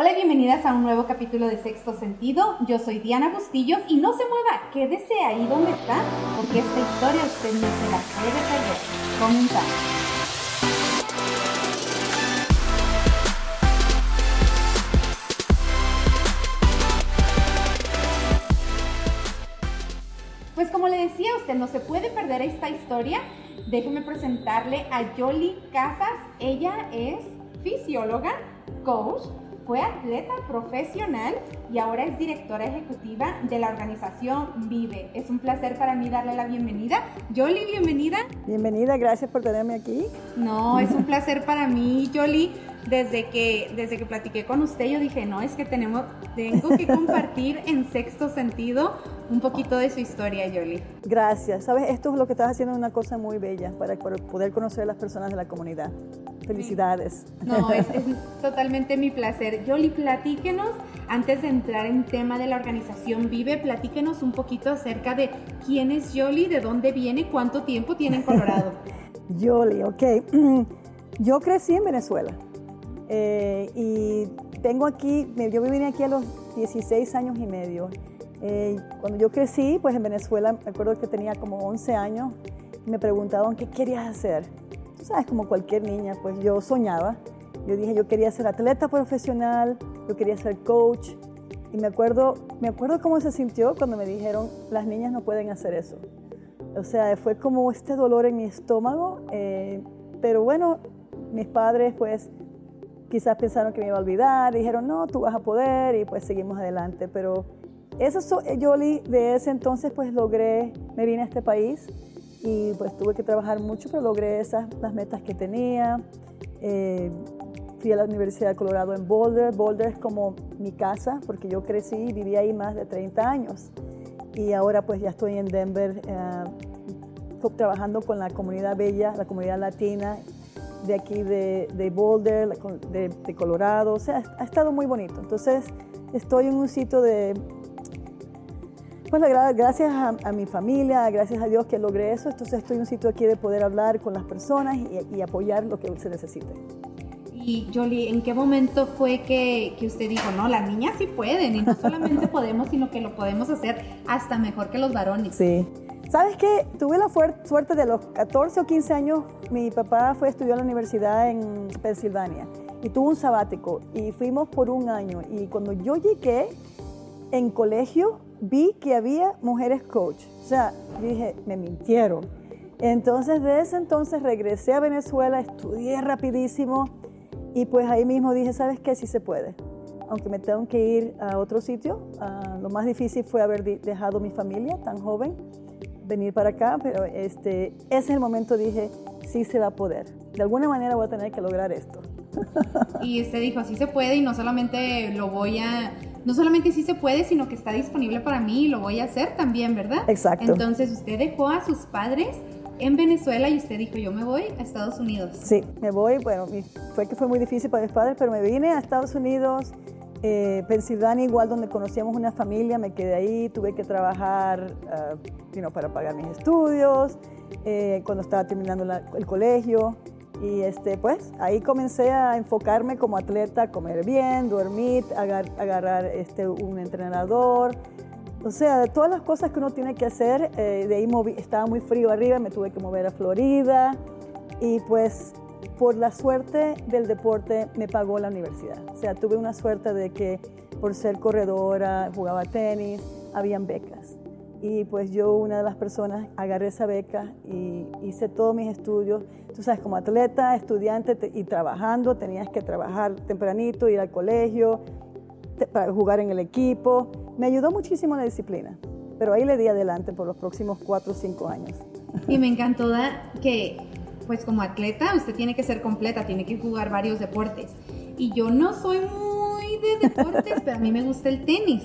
Hola 0.00 0.12
y 0.12 0.14
bienvenidas 0.14 0.64
a 0.64 0.72
un 0.72 0.82
nuevo 0.82 1.04
capítulo 1.04 1.46
de 1.46 1.58
Sexto 1.58 1.92
Sentido. 1.92 2.56
Yo 2.66 2.78
soy 2.78 3.00
Diana 3.00 3.28
Bustillos 3.28 3.82
y 3.86 3.98
no 3.98 4.14
se 4.14 4.24
mueva, 4.24 4.70
quédese 4.72 5.12
ahí 5.22 5.46
donde 5.46 5.72
está, 5.72 6.02
porque 6.38 6.60
esta 6.60 6.80
historia 6.80 7.22
usted 7.22 7.52
no 7.52 7.66
se 7.68 7.90
la 7.90 7.98
puede 8.16 8.40
perder. 8.48 8.78
Comenzamos. 9.20 9.74
Pues 20.54 20.70
como 20.70 20.88
le 20.88 20.96
decía, 20.96 21.36
usted 21.36 21.56
no 21.56 21.66
se 21.66 21.80
puede 21.80 22.08
perder 22.08 22.40
esta 22.40 22.70
historia. 22.70 23.20
Déjeme 23.70 24.00
presentarle 24.00 24.86
a 24.90 25.14
Yoli 25.14 25.58
Casas. 25.74 26.18
Ella 26.38 26.88
es 26.90 27.18
fisióloga, 27.62 28.32
coach, 28.82 29.24
fue 29.70 29.82
atleta 29.82 30.32
profesional 30.48 31.32
y 31.72 31.78
ahora 31.78 32.04
es 32.04 32.18
directora 32.18 32.64
ejecutiva 32.64 33.36
de 33.48 33.60
la 33.60 33.68
organización 33.68 34.68
Vive. 34.68 35.12
Es 35.14 35.30
un 35.30 35.38
placer 35.38 35.78
para 35.78 35.94
mí 35.94 36.08
darle 36.08 36.34
la 36.34 36.48
bienvenida. 36.48 37.04
Yoli, 37.32 37.66
bienvenida. 37.66 38.18
Bienvenida, 38.48 38.96
gracias 38.96 39.30
por 39.30 39.42
tenerme 39.42 39.76
aquí. 39.76 40.06
No, 40.36 40.80
es 40.80 40.90
un 40.90 41.04
placer 41.04 41.44
para 41.44 41.68
mí, 41.68 42.10
Yoli. 42.12 42.50
Desde 42.88 43.28
que, 43.28 43.70
desde 43.76 43.96
que 43.96 44.06
platiqué 44.06 44.44
con 44.44 44.62
usted, 44.62 44.86
yo 44.86 44.98
dije, 44.98 45.24
no, 45.24 45.40
es 45.40 45.52
que 45.52 45.64
tenemos, 45.64 46.02
tengo 46.34 46.76
que 46.76 46.88
compartir 46.88 47.60
en 47.66 47.88
sexto 47.92 48.28
sentido 48.28 48.96
un 49.30 49.38
poquito 49.38 49.76
de 49.76 49.90
su 49.90 50.00
historia, 50.00 50.48
Yoli. 50.48 50.82
Gracias. 51.04 51.66
Sabes, 51.66 51.90
esto 51.90 52.10
es 52.10 52.18
lo 52.18 52.26
que 52.26 52.32
estás 52.32 52.50
haciendo, 52.50 52.74
una 52.74 52.90
cosa 52.90 53.18
muy 53.18 53.38
bella 53.38 53.70
para 53.78 53.96
poder 53.96 54.50
conocer 54.50 54.82
a 54.82 54.86
las 54.86 54.96
personas 54.96 55.30
de 55.30 55.36
la 55.36 55.46
comunidad. 55.46 55.92
Felicidades. 56.50 57.26
No, 57.44 57.70
es, 57.70 57.86
totalmente 58.42 58.96
mi 58.96 59.12
placer. 59.12 59.64
Yoli, 59.64 59.88
platíquenos, 59.88 60.70
antes 61.06 61.42
de 61.42 61.48
entrar 61.48 61.86
en 61.86 62.04
tema 62.04 62.40
de 62.40 62.48
la 62.48 62.56
organización 62.56 63.30
Vive, 63.30 63.56
platíquenos 63.56 64.20
un 64.24 64.32
poquito 64.32 64.70
acerca 64.70 65.14
de 65.14 65.30
quién 65.64 65.92
es 65.92 66.12
Yoli, 66.12 66.46
de 66.46 66.60
dónde 66.60 66.90
viene, 66.90 67.28
cuánto 67.30 67.62
tiempo 67.62 67.94
tiene 67.94 68.16
en 68.16 68.22
Colorado. 68.22 68.72
Yoli, 69.28 69.84
ok. 69.84 70.02
Yo 71.20 71.38
crecí 71.38 71.74
en 71.74 71.84
Venezuela 71.84 72.32
eh, 73.08 73.70
y 73.76 74.26
tengo 74.60 74.86
aquí, 74.86 75.32
yo 75.36 75.62
vine 75.62 75.86
aquí 75.86 76.02
a 76.02 76.08
los 76.08 76.24
16 76.56 77.14
años 77.14 77.38
y 77.38 77.46
medio. 77.46 77.90
Eh, 78.42 78.76
cuando 79.00 79.18
yo 79.18 79.30
crecí, 79.30 79.78
pues 79.80 79.94
en 79.94 80.02
Venezuela, 80.02 80.54
me 80.64 80.70
acuerdo 80.70 80.98
que 80.98 81.06
tenía 81.06 81.34
como 81.34 81.58
11 81.58 81.94
años, 81.94 82.32
me 82.86 82.98
preguntaban 82.98 83.54
qué 83.54 83.66
querías 83.66 84.08
hacer 84.08 84.44
sabes, 85.04 85.26
como 85.26 85.48
cualquier 85.48 85.82
niña, 85.82 86.14
pues 86.22 86.38
yo 86.40 86.60
soñaba. 86.60 87.16
Yo 87.66 87.76
dije, 87.76 87.94
yo 87.94 88.08
quería 88.08 88.30
ser 88.30 88.46
atleta 88.46 88.88
profesional, 88.88 89.78
yo 90.08 90.16
quería 90.16 90.36
ser 90.36 90.58
coach. 90.58 91.10
Y 91.72 91.76
me 91.76 91.86
acuerdo, 91.86 92.34
me 92.60 92.68
acuerdo 92.68 93.00
cómo 93.00 93.20
se 93.20 93.30
sintió 93.30 93.74
cuando 93.76 93.96
me 93.96 94.06
dijeron, 94.06 94.48
las 94.70 94.86
niñas 94.86 95.12
no 95.12 95.20
pueden 95.20 95.50
hacer 95.50 95.74
eso. 95.74 95.96
O 96.76 96.84
sea, 96.84 97.16
fue 97.16 97.36
como 97.36 97.70
este 97.70 97.96
dolor 97.96 98.26
en 98.26 98.36
mi 98.36 98.44
estómago. 98.44 99.20
Eh, 99.32 99.82
pero 100.20 100.42
bueno, 100.42 100.78
mis 101.32 101.46
padres 101.46 101.94
pues 101.96 102.30
quizás 103.10 103.36
pensaron 103.36 103.72
que 103.72 103.80
me 103.80 103.88
iba 103.88 103.96
a 103.96 104.00
olvidar, 104.00 104.54
dijeron, 104.54 104.86
no, 104.86 105.06
tú 105.06 105.20
vas 105.20 105.34
a 105.34 105.40
poder 105.40 105.94
y 105.96 106.04
pues 106.04 106.24
seguimos 106.24 106.58
adelante. 106.58 107.08
Pero 107.08 107.44
eso, 107.98 108.20
yo 108.58 108.76
de 108.76 109.34
ese 109.34 109.50
entonces 109.50 109.92
pues 109.92 110.12
logré, 110.12 110.72
me 110.96 111.04
vine 111.06 111.22
a 111.22 111.24
este 111.24 111.42
país 111.42 111.86
y 112.42 112.72
pues 112.74 112.96
tuve 112.96 113.14
que 113.14 113.22
trabajar 113.22 113.60
mucho, 113.60 113.88
pero 113.90 114.02
logré 114.02 114.40
esas 114.40 114.66
las 114.80 114.94
metas 114.94 115.22
que 115.22 115.34
tenía. 115.34 116.00
Eh, 116.60 117.10
fui 117.80 117.92
a 117.92 117.96
la 117.96 118.04
Universidad 118.04 118.50
de 118.50 118.56
Colorado 118.56 118.94
en 118.94 119.06
Boulder. 119.06 119.52
Boulder 119.52 119.88
es 119.88 119.98
como 119.98 120.34
mi 120.58 120.72
casa 120.72 121.20
porque 121.26 121.48
yo 121.48 121.62
crecí 121.62 121.96
y 121.96 122.12
viví 122.12 122.36
ahí 122.36 122.52
más 122.52 122.74
de 122.74 122.86
30 122.86 123.30
años. 123.30 123.70
Y 124.34 124.52
ahora 124.52 124.82
pues 124.82 125.00
ya 125.00 125.10
estoy 125.10 125.38
en 125.38 125.46
Denver 125.46 126.00
eh, 126.06 126.44
trabajando 127.56 128.00
con 128.02 128.18
la 128.18 128.30
comunidad 128.30 128.76
bella, 128.76 129.14
la 129.16 129.24
comunidad 129.24 129.58
latina 129.58 130.18
de 130.86 130.94
aquí 130.94 131.22
de, 131.22 131.68
de 131.74 131.90
Boulder, 131.90 132.48
de, 132.90 133.08
de 133.08 133.34
Colorado. 133.34 133.94
O 133.94 133.98
sea, 133.98 134.22
ha 134.38 134.44
estado 134.44 134.72
muy 134.72 134.86
bonito. 134.86 135.20
Entonces 135.20 135.64
estoy 136.12 136.46
en 136.46 136.54
un 136.54 136.68
sitio 136.68 137.02
de 137.02 137.34
pues 139.10 139.22
gracias 139.56 139.92
a, 139.92 140.32
mi 140.32 140.46
familia, 140.46 141.10
gracias 141.10 141.42
a 141.42 141.46
Dios 141.46 141.66
que 141.66 141.78
logré 141.78 142.12
eso, 142.12 142.30
entonces 142.30 142.60
estoy 142.60 142.76
en 142.76 142.82
un 142.82 142.86
sitio 142.86 143.10
aquí 143.10 143.26
de 143.26 143.36
poder 143.36 143.64
hablar 143.64 144.00
con 144.00 144.14
las 144.14 144.22
personas 144.22 144.76
y, 144.76 145.20
apoyar 145.20 145.64
lo 145.64 145.78
que 145.78 145.92
se 145.98 146.08
necesite. 146.08 146.54
Y 147.34 147.68
Jolie, 147.74 148.08
¿en 148.08 148.22
qué 148.22 148.34
momento 148.34 148.86
fue 148.86 149.22
que, 149.22 149.74
que, 149.78 149.86
usted 149.86 150.08
dijo, 150.08 150.30
no, 150.32 150.48
las 150.48 150.68
niñas 150.68 150.94
sí 150.98 151.06
pueden 151.06 151.56
y 151.56 151.62
no 151.62 151.74
solamente 151.74 152.28
podemos, 152.28 152.68
sino 152.68 152.90
que 152.90 153.00
lo 153.00 153.16
podemos 153.16 153.50
hacer 153.50 153.82
hasta 154.06 154.38
mejor 154.38 154.70
que 154.70 154.78
los 154.78 154.92
varones? 154.92 155.34
Sí. 155.34 155.66
¿Sabes 156.10 156.36
qué? 156.36 156.66
Tuve 156.78 156.98
la 156.98 157.08
suerte 157.44 157.74
de 157.74 157.86
los 157.86 158.00
14 158.14 158.60
o 158.60 158.66
15 158.66 158.94
años, 158.94 159.24
mi 159.50 159.70
papá 159.70 160.14
fue 160.14 160.28
a 160.28 160.30
estudiar 160.30 160.54
a 160.54 160.56
la 160.58 160.64
universidad 160.64 161.30
en 161.30 161.68
Pensilvania 161.82 162.46
y 162.82 162.88
tuvo 162.88 163.10
un 163.10 163.16
sabático 163.16 163.80
y 163.94 164.12
fuimos 164.12 164.48
por 164.48 164.70
un 164.70 164.88
año 164.88 165.22
y 165.30 165.46
cuando 165.46 165.72
yo 165.72 165.96
llegué 165.96 166.48
en 167.32 167.50
colegio, 167.50 168.18
vi 168.40 168.74
que 168.80 168.94
había 168.94 169.34
mujeres 169.42 169.82
coach. 169.82 170.22
O 170.40 170.44
sea, 170.44 170.72
dije, 171.00 171.34
me 171.46 171.56
mintieron. 171.56 172.26
Entonces, 172.78 173.42
de 173.42 173.60
ese 173.60 173.76
entonces 173.76 174.22
regresé 174.22 174.72
a 174.72 174.80
Venezuela, 174.80 175.40
estudié 175.40 176.00
rapidísimo 176.00 176.86
y 177.54 177.66
pues 177.66 177.86
ahí 177.88 178.04
mismo 178.04 178.32
dije, 178.32 178.52
¿sabes 178.52 178.80
qué? 178.80 178.94
Sí 178.94 179.06
se 179.06 179.20
puede. 179.20 179.54
Aunque 180.08 180.28
me 180.28 180.38
tengo 180.38 180.66
que 180.66 180.88
ir 180.88 181.14
a 181.20 181.38
otro 181.38 181.60
sitio, 181.60 182.00
ah, 182.20 182.58
lo 182.60 182.70
más 182.70 182.86
difícil 182.86 183.22
fue 183.22 183.42
haber 183.42 183.62
dejado 183.80 184.18
mi 184.18 184.30
familia 184.30 184.78
tan 184.82 184.98
joven, 184.98 185.36
venir 186.04 186.32
para 186.32 186.50
acá, 186.50 186.78
pero 186.82 187.04
este, 187.04 187.74
ese 187.90 187.98
es 187.98 188.10
el 188.10 188.20
momento 188.20 188.56
dije, 188.56 188.90
sí 189.28 189.44
se 189.44 189.58
va 189.58 189.66
a 189.66 189.76
poder. 189.76 190.06
De 190.32 190.42
alguna 190.42 190.68
manera 190.68 190.96
voy 190.96 191.06
a 191.06 191.10
tener 191.10 191.30
que 191.30 191.40
lograr 191.40 191.72
esto. 191.72 192.00
Y 193.02 193.22
usted 193.22 193.40
dijo, 193.40 193.64
sí 193.64 193.76
se 193.76 193.86
puede 193.86 194.16
y 194.16 194.20
no 194.20 194.34
solamente 194.34 195.12
lo 195.14 195.28
voy 195.28 195.58
a 195.58 195.92
no 196.24 196.34
solamente 196.34 196.72
sí 196.72 196.82
se 196.82 196.94
puede, 196.94 197.24
sino 197.24 197.48
que 197.48 197.54
está 197.54 197.72
disponible 197.72 198.20
para 198.20 198.40
mí 198.40 198.64
y 198.64 198.68
lo 198.68 198.80
voy 198.80 199.00
a 199.00 199.04
hacer 199.04 199.36
también, 199.36 199.74
¿verdad? 199.74 200.08
Exacto. 200.08 200.44
Entonces 200.44 200.90
usted 200.90 201.18
dejó 201.18 201.48
a 201.48 201.64
sus 201.64 201.78
padres 201.86 202.36
en 202.78 202.96
Venezuela 202.96 203.48
y 203.48 203.58
usted 203.58 203.78
dijo, 203.78 203.96
yo 203.96 204.12
me 204.12 204.24
voy 204.24 204.42
a 204.58 204.62
Estados 204.62 204.98
Unidos. 204.98 205.36
Sí, 205.42 205.62
me 205.80 205.90
voy, 205.90 206.18
bueno, 206.18 206.46
fue 206.94 207.06
que 207.06 207.14
fue 207.14 207.28
muy 207.28 207.38
difícil 207.38 207.70
para 207.70 207.82
mis 207.82 207.92
padres, 207.92 208.16
pero 208.18 208.30
me 208.30 208.40
vine 208.42 208.70
a 208.70 208.78
Estados 208.78 209.14
Unidos, 209.14 209.72
eh, 210.22 210.64
Pensilvania 210.68 211.24
igual, 211.24 211.48
donde 211.48 211.68
conocíamos 211.68 212.16
una 212.16 212.32
familia, 212.32 212.78
me 212.78 212.92
quedé 212.92 213.14
ahí, 213.14 213.48
tuve 213.50 213.74
que 213.74 213.84
trabajar 213.84 214.74
uh, 214.84 215.70
para 215.70 215.92
pagar 215.92 216.14
mis 216.14 216.26
estudios, 216.26 217.18
eh, 217.64 218.02
cuando 218.04 218.22
estaba 218.22 218.46
terminando 218.46 218.86
el 219.16 219.26
colegio, 219.26 219.96
y 220.40 220.62
este, 220.62 220.96
pues 220.96 221.32
ahí 221.38 221.60
comencé 221.60 222.10
a 222.10 222.36
enfocarme 222.36 222.96
como 222.96 223.16
atleta, 223.16 223.70
comer 223.70 224.04
bien, 224.04 224.48
dormir, 224.48 225.04
agarrar 225.16 226.06
este, 226.06 226.48
un 226.48 226.78
entrenador. 226.78 227.76
O 228.42 228.50
sea, 228.50 228.78
de 228.78 228.88
todas 228.88 229.10
las 229.10 229.20
cosas 229.20 229.50
que 229.50 229.58
uno 229.58 229.70
tiene 229.70 229.94
que 229.94 230.06
hacer, 230.06 230.50
eh, 230.56 230.86
de 230.88 230.94
ahí 230.94 231.06
estaba 231.36 231.66
muy 231.66 231.80
frío 231.80 232.10
arriba, 232.10 232.38
me 232.38 232.50
tuve 232.50 232.70
que 232.70 232.80
mover 232.80 233.06
a 233.06 233.10
Florida 233.10 233.96
y 234.60 234.80
pues 234.80 235.34
por 235.78 235.94
la 235.94 236.10
suerte 236.10 236.74
del 236.86 237.06
deporte 237.06 237.68
me 237.76 237.86
pagó 237.86 238.18
la 238.18 238.28
universidad. 238.28 238.78
O 238.88 238.96
sea, 238.96 239.14
tuve 239.14 239.36
una 239.36 239.52
suerte 239.52 239.92
de 239.92 240.10
que 240.10 240.40
por 240.80 240.94
ser 240.94 241.18
corredora, 241.18 242.10
jugaba 242.14 242.44
tenis, 242.44 243.02
habían 243.34 243.66
becas. 243.66 244.19
Y 244.62 244.84
pues 244.84 245.10
yo, 245.10 245.34
una 245.34 245.58
de 245.58 245.62
las 245.62 245.76
personas, 245.76 246.28
agarré 246.36 246.66
esa 246.66 246.86
beca 246.86 247.32
y 247.44 247.86
hice 248.02 248.28
todos 248.28 248.54
mis 248.54 248.68
estudios. 248.68 249.22
Tú 249.54 249.62
sabes, 249.62 249.80
como 249.80 249.96
atleta, 249.96 250.54
estudiante 250.54 251.16
y 251.34 251.44
trabajando, 251.44 252.16
tenías 252.16 252.48
que 252.50 252.60
trabajar 252.60 253.14
tempranito, 253.26 253.88
ir 253.88 254.00
al 254.00 254.10
colegio, 254.10 254.80
para 255.72 255.92
jugar 255.92 256.20
en 256.20 256.30
el 256.30 256.38
equipo. 256.38 257.10
Me 257.38 257.46
ayudó 257.46 257.70
muchísimo 257.70 258.16
la 258.16 258.24
disciplina, 258.24 258.76
pero 259.18 259.32
ahí 259.32 259.44
le 259.44 259.56
di 259.56 259.68
adelante 259.68 260.12
por 260.12 260.26
los 260.26 260.36
próximos 260.36 260.78
cuatro 260.78 261.12
o 261.12 261.14
cinco 261.14 261.48
años. 261.48 261.78
Y 262.28 262.38
me 262.38 262.46
encantó 262.46 262.88
que, 263.40 263.78
pues 264.26 264.44
como 264.44 264.62
atleta, 264.62 265.14
usted 265.16 265.34
tiene 265.34 265.54
que 265.54 265.62
ser 265.62 265.80
completa, 265.80 266.26
tiene 266.26 266.44
que 266.44 266.58
jugar 266.58 266.90
varios 266.90 267.18
deportes. 267.18 267.72
Y 268.16 268.32
yo 268.34 268.50
no 268.50 268.74
soy 268.74 268.98
muy 269.00 269.78
de 269.78 270.08
deportes, 270.08 270.60
pero 270.64 270.76
a 270.76 270.80
mí 270.80 270.92
me 270.92 271.02
gusta 271.02 271.28
el 271.28 271.44
tenis. 271.44 271.84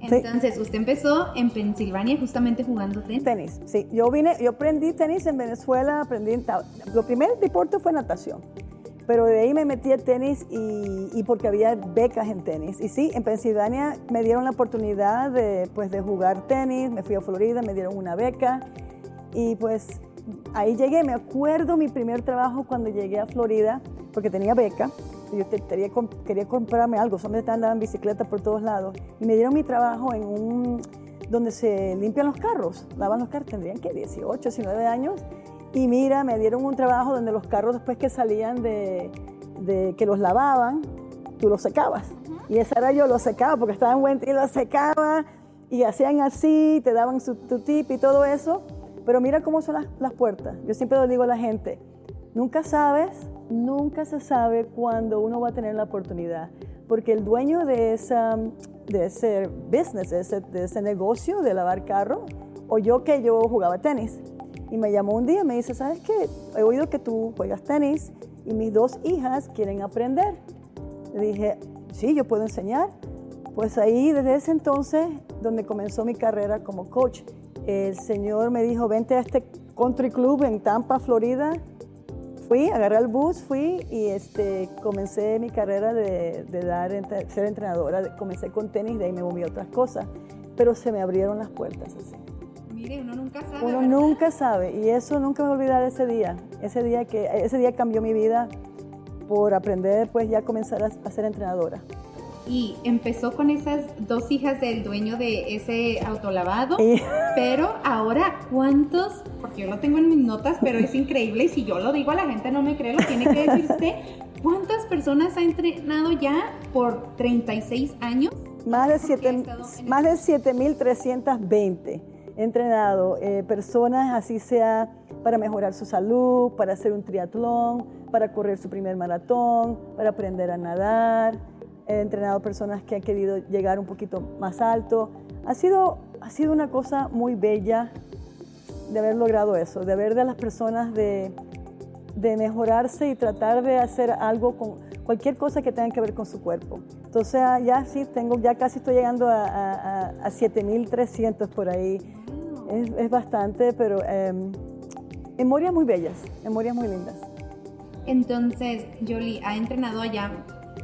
Entonces, 0.00 0.58
usted 0.58 0.76
empezó 0.76 1.34
en 1.34 1.50
Pensilvania 1.50 2.18
justamente 2.18 2.64
jugando 2.64 3.02
tenis. 3.02 3.24
Tenis, 3.24 3.60
sí. 3.64 3.88
Yo 3.92 4.10
vine, 4.10 4.34
yo 4.40 4.50
aprendí 4.50 4.92
tenis 4.92 5.26
en 5.26 5.36
Venezuela, 5.36 6.02
aprendí, 6.02 6.36
lo 6.94 7.02
primer 7.04 7.30
deporte 7.40 7.78
fue 7.78 7.92
natación, 7.92 8.40
pero 9.06 9.24
de 9.24 9.40
ahí 9.40 9.54
me 9.54 9.64
metí 9.64 9.92
a 9.92 9.98
tenis 9.98 10.46
y, 10.50 11.22
porque 11.24 11.48
había 11.48 11.74
becas 11.74 12.28
en 12.28 12.42
tenis. 12.42 12.80
Y 12.80 12.88
sí, 12.88 13.10
en 13.14 13.22
Pensilvania 13.22 13.96
me 14.10 14.22
dieron 14.22 14.44
la 14.44 14.50
oportunidad 14.50 15.30
de, 15.30 15.68
pues, 15.74 15.90
de 15.90 16.00
jugar 16.00 16.46
tenis, 16.46 16.90
me 16.90 17.02
fui 17.02 17.14
a 17.14 17.20
Florida, 17.20 17.62
me 17.62 17.74
dieron 17.74 17.96
una 17.96 18.14
beca 18.14 18.60
y 19.34 19.54
pues 19.56 20.00
ahí 20.54 20.76
llegué, 20.76 21.02
me 21.04 21.12
acuerdo 21.12 21.76
mi 21.76 21.88
primer 21.88 22.22
trabajo 22.22 22.64
cuando 22.64 22.90
llegué 22.90 23.20
a 23.20 23.26
Florida, 23.26 23.80
porque 24.12 24.30
tenía 24.30 24.54
beca, 24.54 24.90
yo 25.32 25.48
quería, 25.68 25.90
quería 26.24 26.46
comprarme 26.46 26.98
algo, 26.98 27.18
solamente 27.18 27.50
andaba 27.50 27.72
en 27.72 27.80
bicicleta 27.80 28.24
por 28.24 28.40
todos 28.40 28.62
lados, 28.62 28.96
y 29.20 29.26
me 29.26 29.34
dieron 29.34 29.54
mi 29.54 29.62
trabajo 29.62 30.14
en 30.14 30.24
un, 30.24 30.82
donde 31.28 31.50
se 31.50 31.96
limpian 31.96 32.26
los 32.26 32.36
carros, 32.36 32.86
lavan 32.96 33.20
los 33.20 33.28
carros, 33.28 33.48
tendrían 33.48 33.78
que 33.78 33.92
18, 33.92 34.40
19 34.40 34.86
años, 34.86 35.20
y 35.72 35.88
mira, 35.88 36.24
me 36.24 36.38
dieron 36.38 36.64
un 36.64 36.74
trabajo 36.74 37.14
donde 37.14 37.32
los 37.32 37.46
carros 37.46 37.74
después 37.74 37.98
que 37.98 38.08
salían 38.08 38.62
de, 38.62 39.10
de 39.60 39.94
que 39.98 40.06
los 40.06 40.18
lavaban, 40.18 40.82
tú 41.38 41.48
los 41.48 41.62
secabas. 41.62 42.08
Y 42.48 42.58
esa 42.58 42.78
era 42.78 42.92
yo, 42.92 43.06
los 43.06 43.22
secaba 43.22 43.56
porque 43.56 43.72
estaba 43.72 43.92
en 43.92 44.00
buen 44.00 44.20
y 44.26 44.32
los 44.32 44.50
secaba 44.50 45.24
y 45.70 45.82
hacían 45.82 46.20
así, 46.20 46.80
te 46.84 46.92
daban 46.92 47.20
su, 47.20 47.34
tu 47.34 47.58
tip 47.58 47.90
y 47.90 47.98
todo 47.98 48.24
eso. 48.24 48.62
Pero 49.06 49.20
mira 49.20 49.42
cómo 49.42 49.62
son 49.62 49.76
las, 49.76 49.86
las 50.00 50.12
puertas. 50.12 50.56
Yo 50.66 50.74
siempre 50.74 50.98
lo 50.98 51.06
digo 51.06 51.22
a 51.22 51.26
la 51.26 51.38
gente, 51.38 51.78
nunca 52.34 52.62
sabes, 52.62 53.30
nunca 53.48 54.04
se 54.04 54.20
sabe 54.20 54.66
cuándo 54.66 55.20
uno 55.20 55.40
va 55.40 55.48
a 55.48 55.52
tener 55.52 55.74
la 55.74 55.84
oportunidad. 55.84 56.50
Porque 56.88 57.12
el 57.12 57.24
dueño 57.24 57.64
de, 57.64 57.94
esa, 57.94 58.36
de 58.86 59.06
ese 59.06 59.48
business, 59.70 60.12
ese, 60.12 60.40
de 60.40 60.64
ese 60.64 60.82
negocio 60.82 61.40
de 61.40 61.54
lavar 61.54 61.84
carro, 61.84 62.26
oyó 62.68 63.04
que 63.04 63.22
yo 63.22 63.40
jugaba 63.48 63.78
tenis. 63.78 64.20
Y 64.70 64.76
me 64.76 64.90
llamó 64.90 65.14
un 65.14 65.26
día 65.26 65.42
y 65.42 65.44
me 65.44 65.54
dice, 65.54 65.74
¿sabes 65.74 66.00
qué? 66.00 66.28
He 66.56 66.62
oído 66.62 66.88
que 66.88 66.98
tú 66.98 67.32
juegas 67.36 67.62
tenis 67.62 68.12
y 68.44 68.54
mis 68.54 68.72
dos 68.72 68.98
hijas 69.04 69.48
quieren 69.48 69.82
aprender. 69.82 70.34
Le 71.14 71.20
dije, 71.20 71.58
sí, 71.92 72.14
yo 72.14 72.24
puedo 72.24 72.42
enseñar. 72.42 72.90
Pues 73.54 73.78
ahí, 73.78 74.12
desde 74.12 74.34
ese 74.34 74.50
entonces, 74.50 75.06
donde 75.40 75.64
comenzó 75.64 76.04
mi 76.04 76.14
carrera 76.14 76.62
como 76.62 76.90
coach, 76.90 77.22
el 77.66 77.98
Señor 77.98 78.50
me 78.50 78.62
dijo, 78.62 78.88
vente 78.88 79.14
a 79.14 79.20
este 79.20 79.44
country 79.76 80.10
club 80.10 80.42
en 80.44 80.60
Tampa, 80.60 80.98
Florida. 80.98 81.52
Fui, 82.48 82.70
agarré 82.70 82.98
el 82.98 83.08
bus, 83.08 83.42
fui 83.42 83.84
y 83.90 84.06
este, 84.06 84.68
comencé 84.82 85.38
mi 85.40 85.50
carrera 85.50 85.92
de, 85.92 86.44
de 86.44 86.60
dar, 86.60 86.90
ser 87.28 87.46
entrenadora. 87.46 88.16
Comencé 88.16 88.50
con 88.50 88.70
tenis, 88.70 88.98
de 88.98 89.06
ahí 89.06 89.12
me 89.12 89.22
moví 89.22 89.42
a 89.42 89.46
otras 89.46 89.66
cosas, 89.68 90.06
pero 90.56 90.74
se 90.74 90.92
me 90.92 91.02
abrieron 91.02 91.38
las 91.38 91.48
puertas 91.48 91.94
así. 91.96 92.14
Mire, 92.72 93.00
uno 93.00 93.16
nunca 93.16 93.40
sabe. 93.42 93.64
Uno 93.64 93.78
¿verdad? 93.78 93.90
nunca 93.90 94.30
sabe 94.30 94.76
y 94.76 94.90
eso 94.90 95.18
nunca 95.18 95.42
me 95.42 95.48
voy 95.48 95.56
a 95.56 95.60
olvidar 95.60 95.82
ese 95.82 96.06
día. 96.06 96.36
Ese 96.62 96.82
día 96.82 97.04
que 97.04 97.26
ese 97.42 97.58
día 97.58 97.74
cambió 97.74 98.00
mi 98.00 98.12
vida 98.12 98.48
por 99.28 99.54
aprender, 99.54 100.08
pues 100.12 100.28
ya 100.28 100.42
comenzar 100.42 100.84
a, 100.84 100.86
a 100.86 101.10
ser 101.10 101.24
entrenadora. 101.24 101.80
Y 102.46 102.76
empezó 102.84 103.32
con 103.32 103.50
esas 103.50 103.84
dos 104.06 104.30
hijas 104.30 104.60
del 104.60 104.84
dueño 104.84 105.16
de 105.16 105.56
ese 105.56 106.00
autolavado. 106.00 106.76
Pero 107.34 107.74
ahora, 107.84 108.40
¿cuántos? 108.50 109.22
Porque 109.40 109.62
yo 109.62 109.68
lo 109.68 109.78
tengo 109.80 109.98
en 109.98 110.08
mis 110.08 110.18
notas, 110.18 110.58
pero 110.60 110.78
es 110.78 110.94
increíble. 110.94 111.44
Y 111.44 111.48
si 111.48 111.64
yo 111.64 111.78
lo 111.78 111.92
digo, 111.92 112.12
a 112.12 112.14
la 112.14 112.26
gente 112.26 112.50
no 112.50 112.62
me 112.62 112.76
cree, 112.76 112.92
lo 112.94 113.04
tiene 113.04 113.24
que 113.24 113.48
decir 113.48 113.66
usted. 113.70 113.94
¿Cuántas 114.42 114.84
personas 114.86 115.36
ha 115.36 115.42
entrenado 115.42 116.12
ya 116.12 116.52
por 116.72 117.16
36 117.16 117.94
años? 118.00 118.32
Más 118.64 118.88
de, 118.88 118.98
siete, 118.98 119.28
en 119.28 119.46
más 119.86 120.02
de 120.02 120.12
7.320 120.12 122.00
he 122.36 122.44
entrenado 122.44 123.16
eh, 123.20 123.42
personas, 123.46 124.14
así 124.14 124.38
sea 124.38 124.90
para 125.22 125.38
mejorar 125.38 125.72
su 125.72 125.84
salud, 125.84 126.52
para 126.52 126.74
hacer 126.74 126.92
un 126.92 127.02
triatlón, 127.02 127.86
para 128.12 128.32
correr 128.32 128.58
su 128.58 128.68
primer 128.68 128.96
maratón, 128.96 129.78
para 129.96 130.10
aprender 130.10 130.50
a 130.50 130.58
nadar. 130.58 131.38
He 131.88 132.00
entrenado 132.00 132.40
personas 132.40 132.82
que 132.82 132.96
han 132.96 133.00
querido 133.02 133.38
llegar 133.38 133.78
un 133.78 133.86
poquito 133.86 134.20
más 134.40 134.60
alto. 134.60 135.10
Ha 135.46 135.54
sido, 135.54 135.98
ha 136.20 136.30
sido 136.30 136.52
una 136.52 136.68
cosa 136.70 137.08
muy 137.08 137.34
bella 137.36 137.92
de 138.92 138.98
haber 138.98 139.14
logrado 139.16 139.56
eso, 139.56 139.80
de 139.80 139.94
ver 139.96 140.14
de 140.14 140.24
las 140.24 140.34
personas 140.36 140.92
de, 140.94 141.30
de 142.16 142.36
mejorarse 142.36 143.08
y 143.08 143.14
tratar 143.14 143.62
de 143.62 143.78
hacer 143.78 144.10
algo 144.10 144.56
con 144.56 144.74
cualquier 145.04 145.36
cosa 145.36 145.62
que 145.62 145.70
tenga 145.70 145.90
que 145.94 146.00
ver 146.00 146.14
con 146.14 146.26
su 146.26 146.40
cuerpo. 146.40 146.80
Entonces 147.04 147.40
ah, 147.40 147.60
ya 147.60 147.84
sí, 147.84 148.04
tengo, 148.04 148.38
ya 148.40 148.56
casi 148.56 148.78
estoy 148.78 148.94
llegando 148.94 149.28
a, 149.28 149.44
a, 149.46 149.72
a- 149.72 150.08
a 150.26 150.30
7.300 150.30 151.48
por 151.48 151.68
ahí. 151.68 151.98
Es, 152.70 152.90
es 152.98 153.10
bastante, 153.10 153.72
pero 153.72 154.02
em, 154.04 154.50
memorias 155.38 155.72
muy 155.72 155.84
bellas, 155.84 156.14
memorias 156.42 156.74
muy 156.74 156.88
lindas. 156.88 157.14
Entonces, 158.06 158.84
Jolie 159.06 159.40
ha 159.44 159.56
entrenado 159.56 160.00
allá 160.00 160.30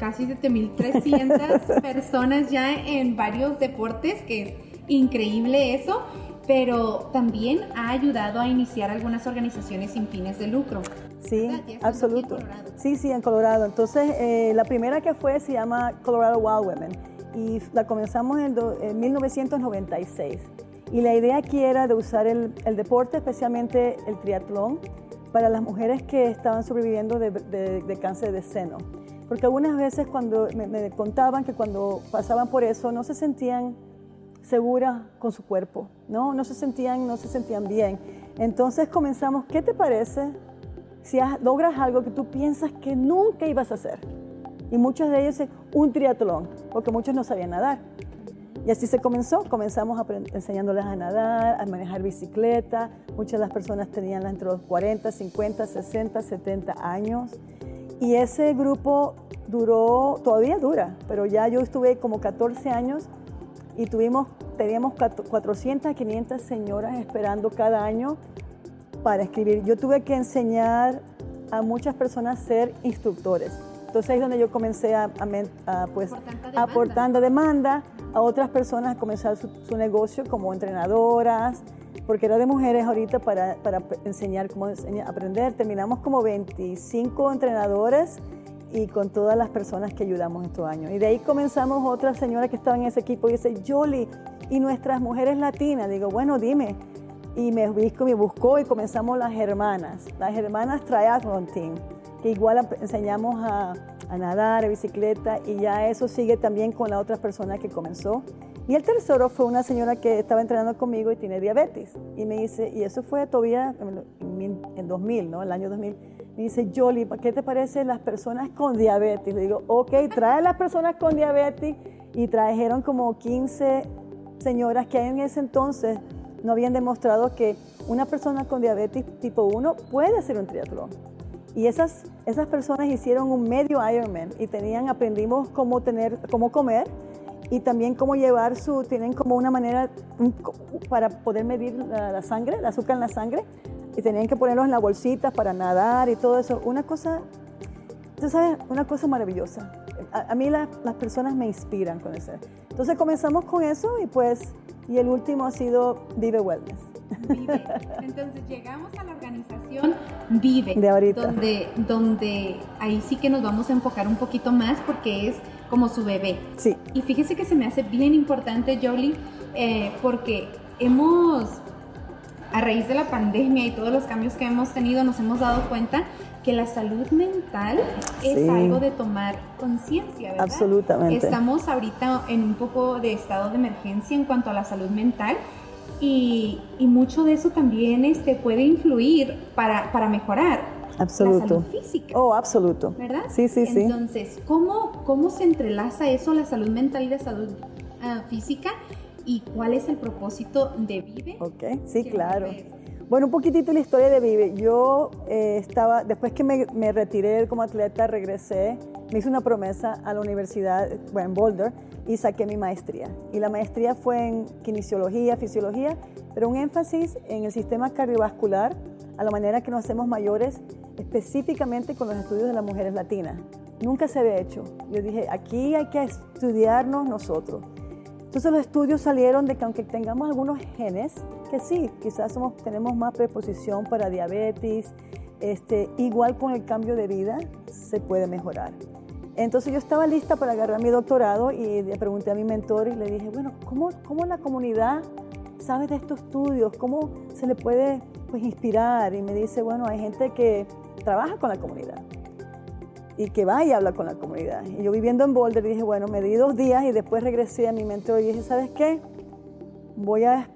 casi 0.02 0.26
7.300 0.26 1.81
personas 1.82 2.50
ya 2.50 2.72
en 2.75 3.14
varios 3.16 3.60
deportes, 3.60 4.20
que 4.22 4.43
es 4.43 4.54
increíble 4.88 5.75
eso, 5.76 6.02
pero 6.49 7.10
también 7.12 7.60
ha 7.76 7.90
ayudado 7.90 8.40
a 8.40 8.49
iniciar 8.49 8.90
algunas 8.90 9.28
organizaciones 9.28 9.93
sin 9.93 10.08
fines 10.08 10.40
de 10.40 10.49
lucro. 10.49 10.82
Sí, 11.20 11.49
absoluto. 11.82 12.37
Sí, 12.76 12.96
sí, 12.96 13.12
en 13.12 13.22
Colorado. 13.22 13.64
Entonces, 13.64 14.10
eh, 14.19 14.50
la 14.56 14.64
primera 14.64 15.00
que 15.00 15.14
fue 15.14 15.38
se 15.38 15.52
llama 15.52 15.93
Colorado 16.02 16.38
Wild 16.38 16.66
Women 16.66 16.99
y 17.37 17.60
la 17.72 17.87
comenzamos 17.87 18.40
en, 18.40 18.56
do- 18.56 18.76
en 18.82 18.99
1996. 18.99 20.40
Y 20.90 21.00
la 21.00 21.14
idea 21.14 21.37
aquí 21.37 21.60
era 21.62 21.87
de 21.87 21.94
usar 21.94 22.26
el, 22.26 22.52
el 22.64 22.75
deporte, 22.75 23.19
especialmente 23.19 23.96
el 24.08 24.19
triatlón, 24.19 24.81
para 25.31 25.49
las 25.49 25.62
mujeres 25.62 26.02
que 26.02 26.26
estaban 26.28 26.64
sobreviviendo 26.64 27.20
de, 27.20 27.31
de- 27.31 27.82
de 27.82 27.96
cáncer 28.00 28.32
de 28.32 28.43
seno. 28.43 28.78
Porque 29.32 29.46
algunas 29.46 29.79
veces 29.79 30.06
cuando 30.06 30.46
me, 30.55 30.90
contaban 30.90 31.43
que 31.43 31.55
cuando 31.55 32.02
pasaban 32.11 32.49
por 32.49 32.64
eso 32.64 32.93
no 32.93 33.02
se 33.02 33.14
sentían 33.14 33.75
seguras 34.43 35.05
con 35.19 35.32
su 35.32 35.43
cuerpo, 35.43 35.88
¿no? 36.06 36.34
No 36.34 36.44
se 36.44 36.52
sentían, 36.52 37.06
no 37.06 37.17
se 37.17 37.29
sentían 37.29 37.67
bien. 37.67 37.99
Entonces 38.37 38.90
comenzamos, 38.90 39.46
¿qué 39.46 39.62
te 39.62 39.73
parece 39.73 40.34
si 41.02 41.19
logras 41.40 41.79
algo 41.79 42.05
que 42.05 42.11
tú 42.11 42.26
piensas 42.26 42.73
que 42.73 42.94
nunca 42.94 43.46
ibas 43.46 43.70
a 43.70 43.76
hacer? 43.76 44.00
Y 44.70 44.76
muchos 44.76 45.08
de 45.08 45.26
ellos, 45.26 45.49
un 45.73 45.94
triatlón, 45.94 46.50
porque 46.70 46.90
muchos 46.90 47.14
no 47.14 47.25
sabían 47.25 47.49
nadar. 47.49 47.78
Y 48.67 48.70
así 48.70 48.87
se 48.87 48.99
comenzó, 48.99 49.44
comenzamos 49.49 49.99
enseñándoles 50.35 50.85
a 50.85 50.94
nadar, 50.94 51.58
a 51.58 51.64
manejar 51.64 52.02
bicicleta. 52.02 52.90
Muchas 53.17 53.40
de 53.40 53.46
las 53.46 53.50
personas 53.50 53.88
tenían 53.88 54.26
entre 54.26 54.49
los 54.49 54.61
40, 54.61 55.11
50, 55.11 55.67
60, 55.67 56.20
70 56.20 56.75
años. 56.78 57.31
Y 58.02 58.16
ese 58.16 58.52
grupo 58.54 59.14
duró, 59.46 60.20
todavía 60.25 60.58
dura, 60.58 60.96
pero 61.06 61.25
ya 61.25 61.46
yo 61.46 61.60
estuve 61.60 61.99
como 61.99 62.20
14 62.20 62.69
años 62.69 63.04
y 63.76 63.87
tuvimos, 63.87 64.26
teníamos 64.56 64.94
cuatro- 64.99 65.22
400, 65.22 65.94
500 65.94 66.43
señoras 66.43 66.96
esperando 66.99 67.49
cada 67.50 67.84
año 67.84 68.16
para 69.04 69.22
escribir. 69.22 69.62
Yo 69.62 69.76
tuve 69.76 70.00
que 70.00 70.16
enseñar 70.16 71.00
a 71.52 71.62
muchas 71.62 71.94
personas 71.94 72.40
a 72.40 72.44
ser 72.44 72.75
instructores. 72.82 73.52
Entonces 73.87 74.11
ahí 74.11 74.16
es 74.16 74.23
donde 74.23 74.38
yo 74.40 74.50
comencé 74.50 74.97
a, 74.97 75.04
a 75.04 75.82
a, 75.85 75.87
pues, 75.87 76.11
demanda. 76.11 76.61
aportando 76.61 77.21
demanda 77.21 77.85
a 78.14 78.21
otras 78.21 78.50
personas 78.50 78.97
a 78.97 78.99
comenzar 78.99 79.37
su, 79.37 79.47
su 79.68 79.76
negocio 79.76 80.25
como 80.28 80.52
entrenadoras, 80.52 81.62
porque 82.12 82.26
era 82.26 82.37
de 82.37 82.45
mujeres 82.45 82.85
ahorita 82.85 83.21
para, 83.21 83.54
para 83.62 83.81
enseñar 84.04 84.50
cómo 84.50 84.69
enseña- 84.69 85.09
aprender. 85.09 85.54
Terminamos 85.54 86.00
como 86.00 86.21
25 86.21 87.33
entrenadores 87.33 88.19
y 88.71 88.87
con 88.87 89.09
todas 89.09 89.35
las 89.35 89.49
personas 89.49 89.95
que 89.95 90.04
ayudamos 90.04 90.45
estos 90.45 90.69
años. 90.69 90.90
Y 90.90 90.99
de 90.99 91.07
ahí 91.07 91.21
comenzamos 91.21 91.88
otra 91.90 92.12
señora 92.12 92.49
que 92.49 92.57
estaba 92.57 92.76
en 92.76 92.83
ese 92.83 93.00
equipo 93.00 93.31
y 93.31 93.33
dice, 93.33 93.54
Jolie, 93.66 94.09
¿y 94.50 94.61
nuestras 94.61 95.00
mujeres 95.00 95.38
latinas? 95.38 95.88
Digo, 95.88 96.11
bueno, 96.11 96.38
dime. 96.38 96.76
Y 97.35 97.50
me 97.50 97.66
me 97.71 98.12
buscó 98.14 98.59
y 98.59 98.64
comenzamos 98.66 99.16
las 99.16 99.33
hermanas, 99.33 100.04
las 100.19 100.37
hermanas 100.37 100.85
Triathlon 100.85 101.47
Team, 101.47 101.76
que 102.23 102.33
igual 102.33 102.69
enseñamos 102.78 103.37
a, 103.42 103.73
a 104.11 104.19
nadar, 104.19 104.66
a 104.66 104.69
bicicleta 104.69 105.38
y 105.47 105.54
ya 105.61 105.88
eso 105.88 106.09
sigue 106.09 106.37
también 106.37 106.73
con 106.73 106.90
la 106.90 106.99
otra 106.99 107.16
persona 107.16 107.57
que 107.57 107.71
comenzó. 107.71 108.23
Y 108.69 108.75
el 108.76 108.83
tercero 108.83 109.28
fue 109.28 109.47
una 109.47 109.62
señora 109.62 109.97
que 109.97 110.19
estaba 110.19 110.40
entrenando 110.40 110.78
conmigo 110.78 111.11
y 111.11 111.16
tiene 111.16 111.40
diabetes. 111.40 111.92
Y 112.16 112.25
me 112.26 112.38
dice, 112.38 112.69
y 112.69 112.85
eso 112.85 113.02
fue 113.02 113.26
todavía 113.26 113.75
en, 113.81 114.37
mil- 114.38 114.62
en 114.76 114.88
2000, 114.88 115.31
¿no? 115.31 115.42
El 115.42 115.50
año 115.52 115.69
2000. 115.69 115.97
Me 116.37 116.42
dice, 116.45 116.71
Jolie, 116.75 117.07
¿qué 117.21 117.33
te 117.33 117.42
parece 117.42 117.85
las 117.85 117.99
personas 117.99 118.49
con 118.50 118.76
diabetes? 118.78 119.35
Le 119.35 119.42
digo, 119.42 119.62
ok, 119.66 119.90
trae 120.14 120.40
las 120.42 120.57
personas 120.57 120.97
con 120.97 121.16
diabetes. 121.16 121.76
Y 122.14 122.28
trajeron 122.28 122.83
como 122.83 123.19
15 123.19 123.83
señoras 124.38 124.87
que 124.87 125.00
en 125.00 125.19
ese 125.19 125.40
entonces 125.40 125.99
no 126.42 126.52
habían 126.52 126.73
demostrado 126.73 127.35
que 127.35 127.57
una 127.88 128.04
persona 128.07 128.45
con 128.45 128.61
diabetes 128.61 129.04
tipo 129.21 129.45
1 129.45 129.75
puede 129.90 130.16
hacer 130.19 130.37
un 130.38 130.47
triatlón. 130.47 130.90
Y 131.54 131.66
esas, 131.66 132.04
esas 132.26 132.47
personas 132.49 132.87
hicieron 132.88 133.31
un 133.31 133.49
medio 133.49 133.78
Ironman 133.90 134.31
y 134.38 134.47
tenían, 134.47 134.88
aprendimos 134.88 135.49
cómo, 135.50 135.81
tener, 135.81 136.19
cómo 136.31 136.50
comer 136.50 136.87
y 137.52 137.61
también 137.61 137.94
cómo 137.94 138.14
llevar 138.14 138.56
su, 138.56 138.82
tienen 138.85 139.12
como 139.12 139.35
una 139.37 139.50
manera 139.50 139.90
para 140.88 141.11
poder 141.11 141.44
medir 141.44 141.75
la, 141.75 142.11
la 142.11 142.23
sangre, 142.23 142.56
el 142.56 142.64
azúcar 142.64 142.94
en 142.94 143.00
la 143.00 143.09
sangre 143.09 143.44
y 143.94 144.00
tenían 144.00 144.26
que 144.26 144.37
ponerlos 144.37 144.64
en 144.64 144.71
la 144.71 144.78
bolsita 144.78 145.30
para 145.30 145.52
nadar 145.52 146.09
y 146.09 146.16
todo 146.16 146.38
eso. 146.38 146.62
Una 146.64 146.82
cosa, 146.85 147.21
tú 148.18 148.30
sabes, 148.30 148.56
una 148.71 148.87
cosa 148.87 149.06
maravillosa. 149.06 149.71
A, 150.12 150.32
a 150.32 150.35
mí 150.35 150.49
la- 150.49 150.66
las 150.82 150.94
personas 150.94 151.35
me 151.35 151.47
inspiran 151.47 152.00
con 152.00 152.14
eso. 152.14 152.32
Entonces 152.71 152.97
comenzamos 152.97 153.44
con 153.44 153.62
eso 153.62 153.99
y 154.02 154.06
pues, 154.06 154.54
y 154.88 154.97
el 154.97 155.09
último 155.09 155.44
ha 155.44 155.50
sido 155.50 156.06
Vive 156.16 156.40
Wellness. 156.40 156.78
Vive. 157.28 157.62
Entonces 158.02 158.40
llegamos 158.49 158.90
a 158.99 159.04
la 159.04 159.12
organización 159.12 159.94
Vive, 160.30 160.75
De 160.75 160.88
ahorita. 160.88 161.21
donde 161.26 161.68
donde 161.87 162.56
ahí 162.80 163.02
sí 163.06 163.16
que 163.16 163.28
nos 163.28 163.42
vamos 163.42 163.68
a 163.68 163.75
enfocar 163.75 164.09
un 164.09 164.16
poquito 164.16 164.50
más 164.52 164.80
porque 164.87 165.28
es 165.28 165.37
como 165.73 165.88
su 165.88 166.05
bebé. 166.05 166.38
Sí, 166.59 166.76
Y 166.93 167.00
fíjese 167.00 167.35
que 167.35 167.47
se 167.47 167.55
me 167.55 167.64
hace 167.64 167.83
bien 167.83 168.12
importante, 168.12 168.79
Jolie, 168.81 169.14
eh, 169.55 169.91
porque 170.02 170.47
hemos, 170.79 171.47
a 172.52 172.61
raíz 172.61 172.87
de 172.88 172.95
la 172.95 173.05
pandemia 173.05 173.64
y 173.64 173.71
todos 173.71 173.91
los 173.91 174.05
cambios 174.05 174.35
que 174.35 174.45
hemos 174.45 174.69
tenido, 174.75 175.02
nos 175.02 175.19
hemos 175.19 175.41
dado 175.41 175.67
cuenta 175.71 176.02
que 176.45 176.52
la 176.52 176.67
salud 176.67 177.07
mental 177.11 177.79
es 178.23 178.38
Sí. 178.38 178.49
algo 178.50 178.81
de 178.81 178.91
tomar 178.91 179.37
conciencia, 179.59 180.33
¿verdad? 180.33 180.45
Absolutamente. 180.45 181.25
Estamos 181.25 181.67
ahorita 181.69 182.25
en 182.29 182.43
un 182.43 182.55
poco 182.55 183.00
de 183.00 183.14
estado 183.14 183.49
de 183.49 183.55
emergencia 183.57 184.14
en 184.14 184.25
cuanto 184.26 184.50
a 184.50 184.52
la 184.52 184.64
salud 184.64 184.91
mental. 184.91 185.38
Y, 186.00 186.59
y 186.79 186.87
mucho 186.87 187.25
de 187.25 187.33
eso 187.33 187.49
también 187.50 188.05
este, 188.05 188.35
puede 188.35 188.61
influir 188.62 189.38
para, 189.55 189.91
para 189.91 190.11
mejorar 190.11 190.61
la 191.02 191.11
absoluto. 191.11 191.49
salud 191.49 191.64
física. 191.71 192.18
Oh, 192.18 192.35
absoluto. 192.35 192.94
¿verdad? 192.99 193.25
Sí, 193.28 193.49
sí, 193.49 193.66
sí. 193.66 193.80
Entonces, 193.80 194.38
¿cómo, 194.47 195.02
¿cómo 195.04 195.30
se 195.30 195.44
entrelaza 195.44 196.09
eso, 196.11 196.35
la 196.35 196.47
salud 196.47 196.68
mental 196.68 197.02
y 197.02 197.09
la 197.09 197.18
salud 197.18 197.49
ah, 198.02 198.23
física? 198.28 198.71
¿Y 199.25 199.40
cuál 199.40 199.75
es 199.75 199.88
el 199.88 199.97
propósito 199.97 200.73
de 200.76 201.00
Vive? 201.00 201.37
Ok, 201.40 201.62
sí, 201.87 202.04
claro. 202.04 202.49
Bueno, 203.09 203.26
un 203.26 203.32
poquitito 203.32 203.73
la 203.73 203.80
historia 203.80 204.09
de 204.09 204.21
Vive. 204.21 204.54
Yo 204.54 205.11
eh, 205.28 205.59
estaba, 205.59 206.02
después 206.04 206.32
que 206.32 206.44
me, 206.44 206.66
me 206.73 206.92
retiré 206.92 207.47
como 207.47 207.62
atleta, 207.62 208.06
regresé, 208.06 208.78
me 209.12 209.18
hice 209.18 209.28
una 209.28 209.42
promesa 209.42 210.00
a 210.04 210.14
la 210.14 210.21
universidad, 210.21 210.88
bueno, 211.12 211.28
en 211.28 211.35
Boulder, 211.35 211.73
y 212.06 212.16
saqué 212.16 212.47
mi 212.47 212.56
maestría. 212.56 213.09
Y 213.32 213.38
la 213.38 213.50
maestría 213.50 213.94
fue 213.94 214.28
en 214.28 214.47
kinesiología, 214.62 215.37
fisiología, 215.37 215.97
pero 216.35 216.49
un 216.49 216.56
énfasis 216.56 217.18
en 217.28 217.44
el 217.44 217.52
sistema 217.52 217.90
cardiovascular, 217.90 218.75
a 219.18 219.25
la 219.25 219.30
manera 219.30 219.61
que 219.61 219.71
nos 219.71 219.85
hacemos 219.85 220.09
mayores, 220.09 220.61
específicamente 220.99 221.94
con 221.94 222.09
los 222.09 222.16
estudios 222.16 222.47
de 222.47 222.54
las 222.54 222.64
mujeres 222.64 222.94
latinas. 222.94 223.37
Nunca 223.82 224.09
se 224.09 224.21
había 224.21 224.37
hecho. 224.37 224.64
Yo 224.90 225.02
dije, 225.02 225.26
aquí 225.28 225.75
hay 225.75 225.90
que 225.90 226.04
estudiarnos 226.04 227.06
nosotros. 227.09 227.62
Entonces 228.32 228.50
los 228.50 228.60
estudios 228.62 229.02
salieron 229.02 229.44
de 229.44 229.56
que 229.56 229.64
aunque 229.66 229.84
tengamos 229.84 230.26
algunos 230.26 230.58
genes, 230.78 231.12
que 231.50 231.60
sí, 231.60 231.90
quizás 232.00 232.32
somos, 232.32 232.56
tenemos 232.64 232.96
más 232.96 233.12
preposición 233.12 233.84
para 233.84 234.08
diabetes, 234.08 234.94
este, 235.40 235.90
igual 235.98 236.38
con 236.38 236.52
el 236.52 236.64
cambio 236.64 236.96
de 236.96 237.08
vida 237.08 237.36
se 237.70 238.00
puede 238.00 238.26
mejorar. 238.26 238.72
Entonces 239.36 239.70
yo 239.70 239.78
estaba 239.78 240.06
lista 240.06 240.36
para 240.36 240.52
agarrar 240.52 240.82
mi 240.82 240.88
doctorado 240.88 241.52
y 241.52 241.82
le 241.82 241.98
pregunté 241.98 242.30
a 242.30 242.34
mi 242.34 242.44
mentor 242.44 242.88
y 242.88 242.96
le 242.96 243.04
dije, 243.04 243.28
bueno, 243.28 243.52
¿cómo, 243.66 243.90
cómo 244.02 244.24
la 244.24 244.38
comunidad 244.38 245.02
sabe 245.58 245.86
de 245.86 245.96
estos 245.96 246.20
estudios? 246.20 246.74
¿Cómo 246.78 247.10
se 247.34 247.46
le 247.46 247.54
puede 247.54 248.00
pues, 248.30 248.42
inspirar? 248.42 249.12
Y 249.12 249.20
me 249.20 249.34
dice, 249.34 249.60
bueno, 249.60 249.84
hay 249.86 249.98
gente 249.98 250.30
que 250.30 250.66
trabaja 251.04 251.36
con 251.36 251.50
la 251.50 251.58
comunidad 251.58 252.02
y 253.16 253.31
que 253.31 253.45
va 253.45 253.64
y 253.64 253.73
habla 253.73 253.92
con 253.92 254.07
la 254.07 254.14
comunidad. 254.14 254.64
Y 254.64 254.83
yo 254.83 254.90
viviendo 254.90 255.25
en 255.25 255.35
Boulder 255.35 255.62
dije, 255.62 255.83
bueno, 255.83 256.09
me 256.09 256.21
di 256.21 256.35
dos 256.35 256.57
días 256.57 256.85
y 256.85 256.92
después 256.92 257.23
regresé 257.23 257.69
a 257.69 257.73
mi 257.73 257.85
mentor 257.85 258.21
y 258.21 258.28
dije, 258.28 258.42
¿sabes 258.42 258.71
qué? 258.71 259.00
Voy 259.97 260.25
a 260.25 260.49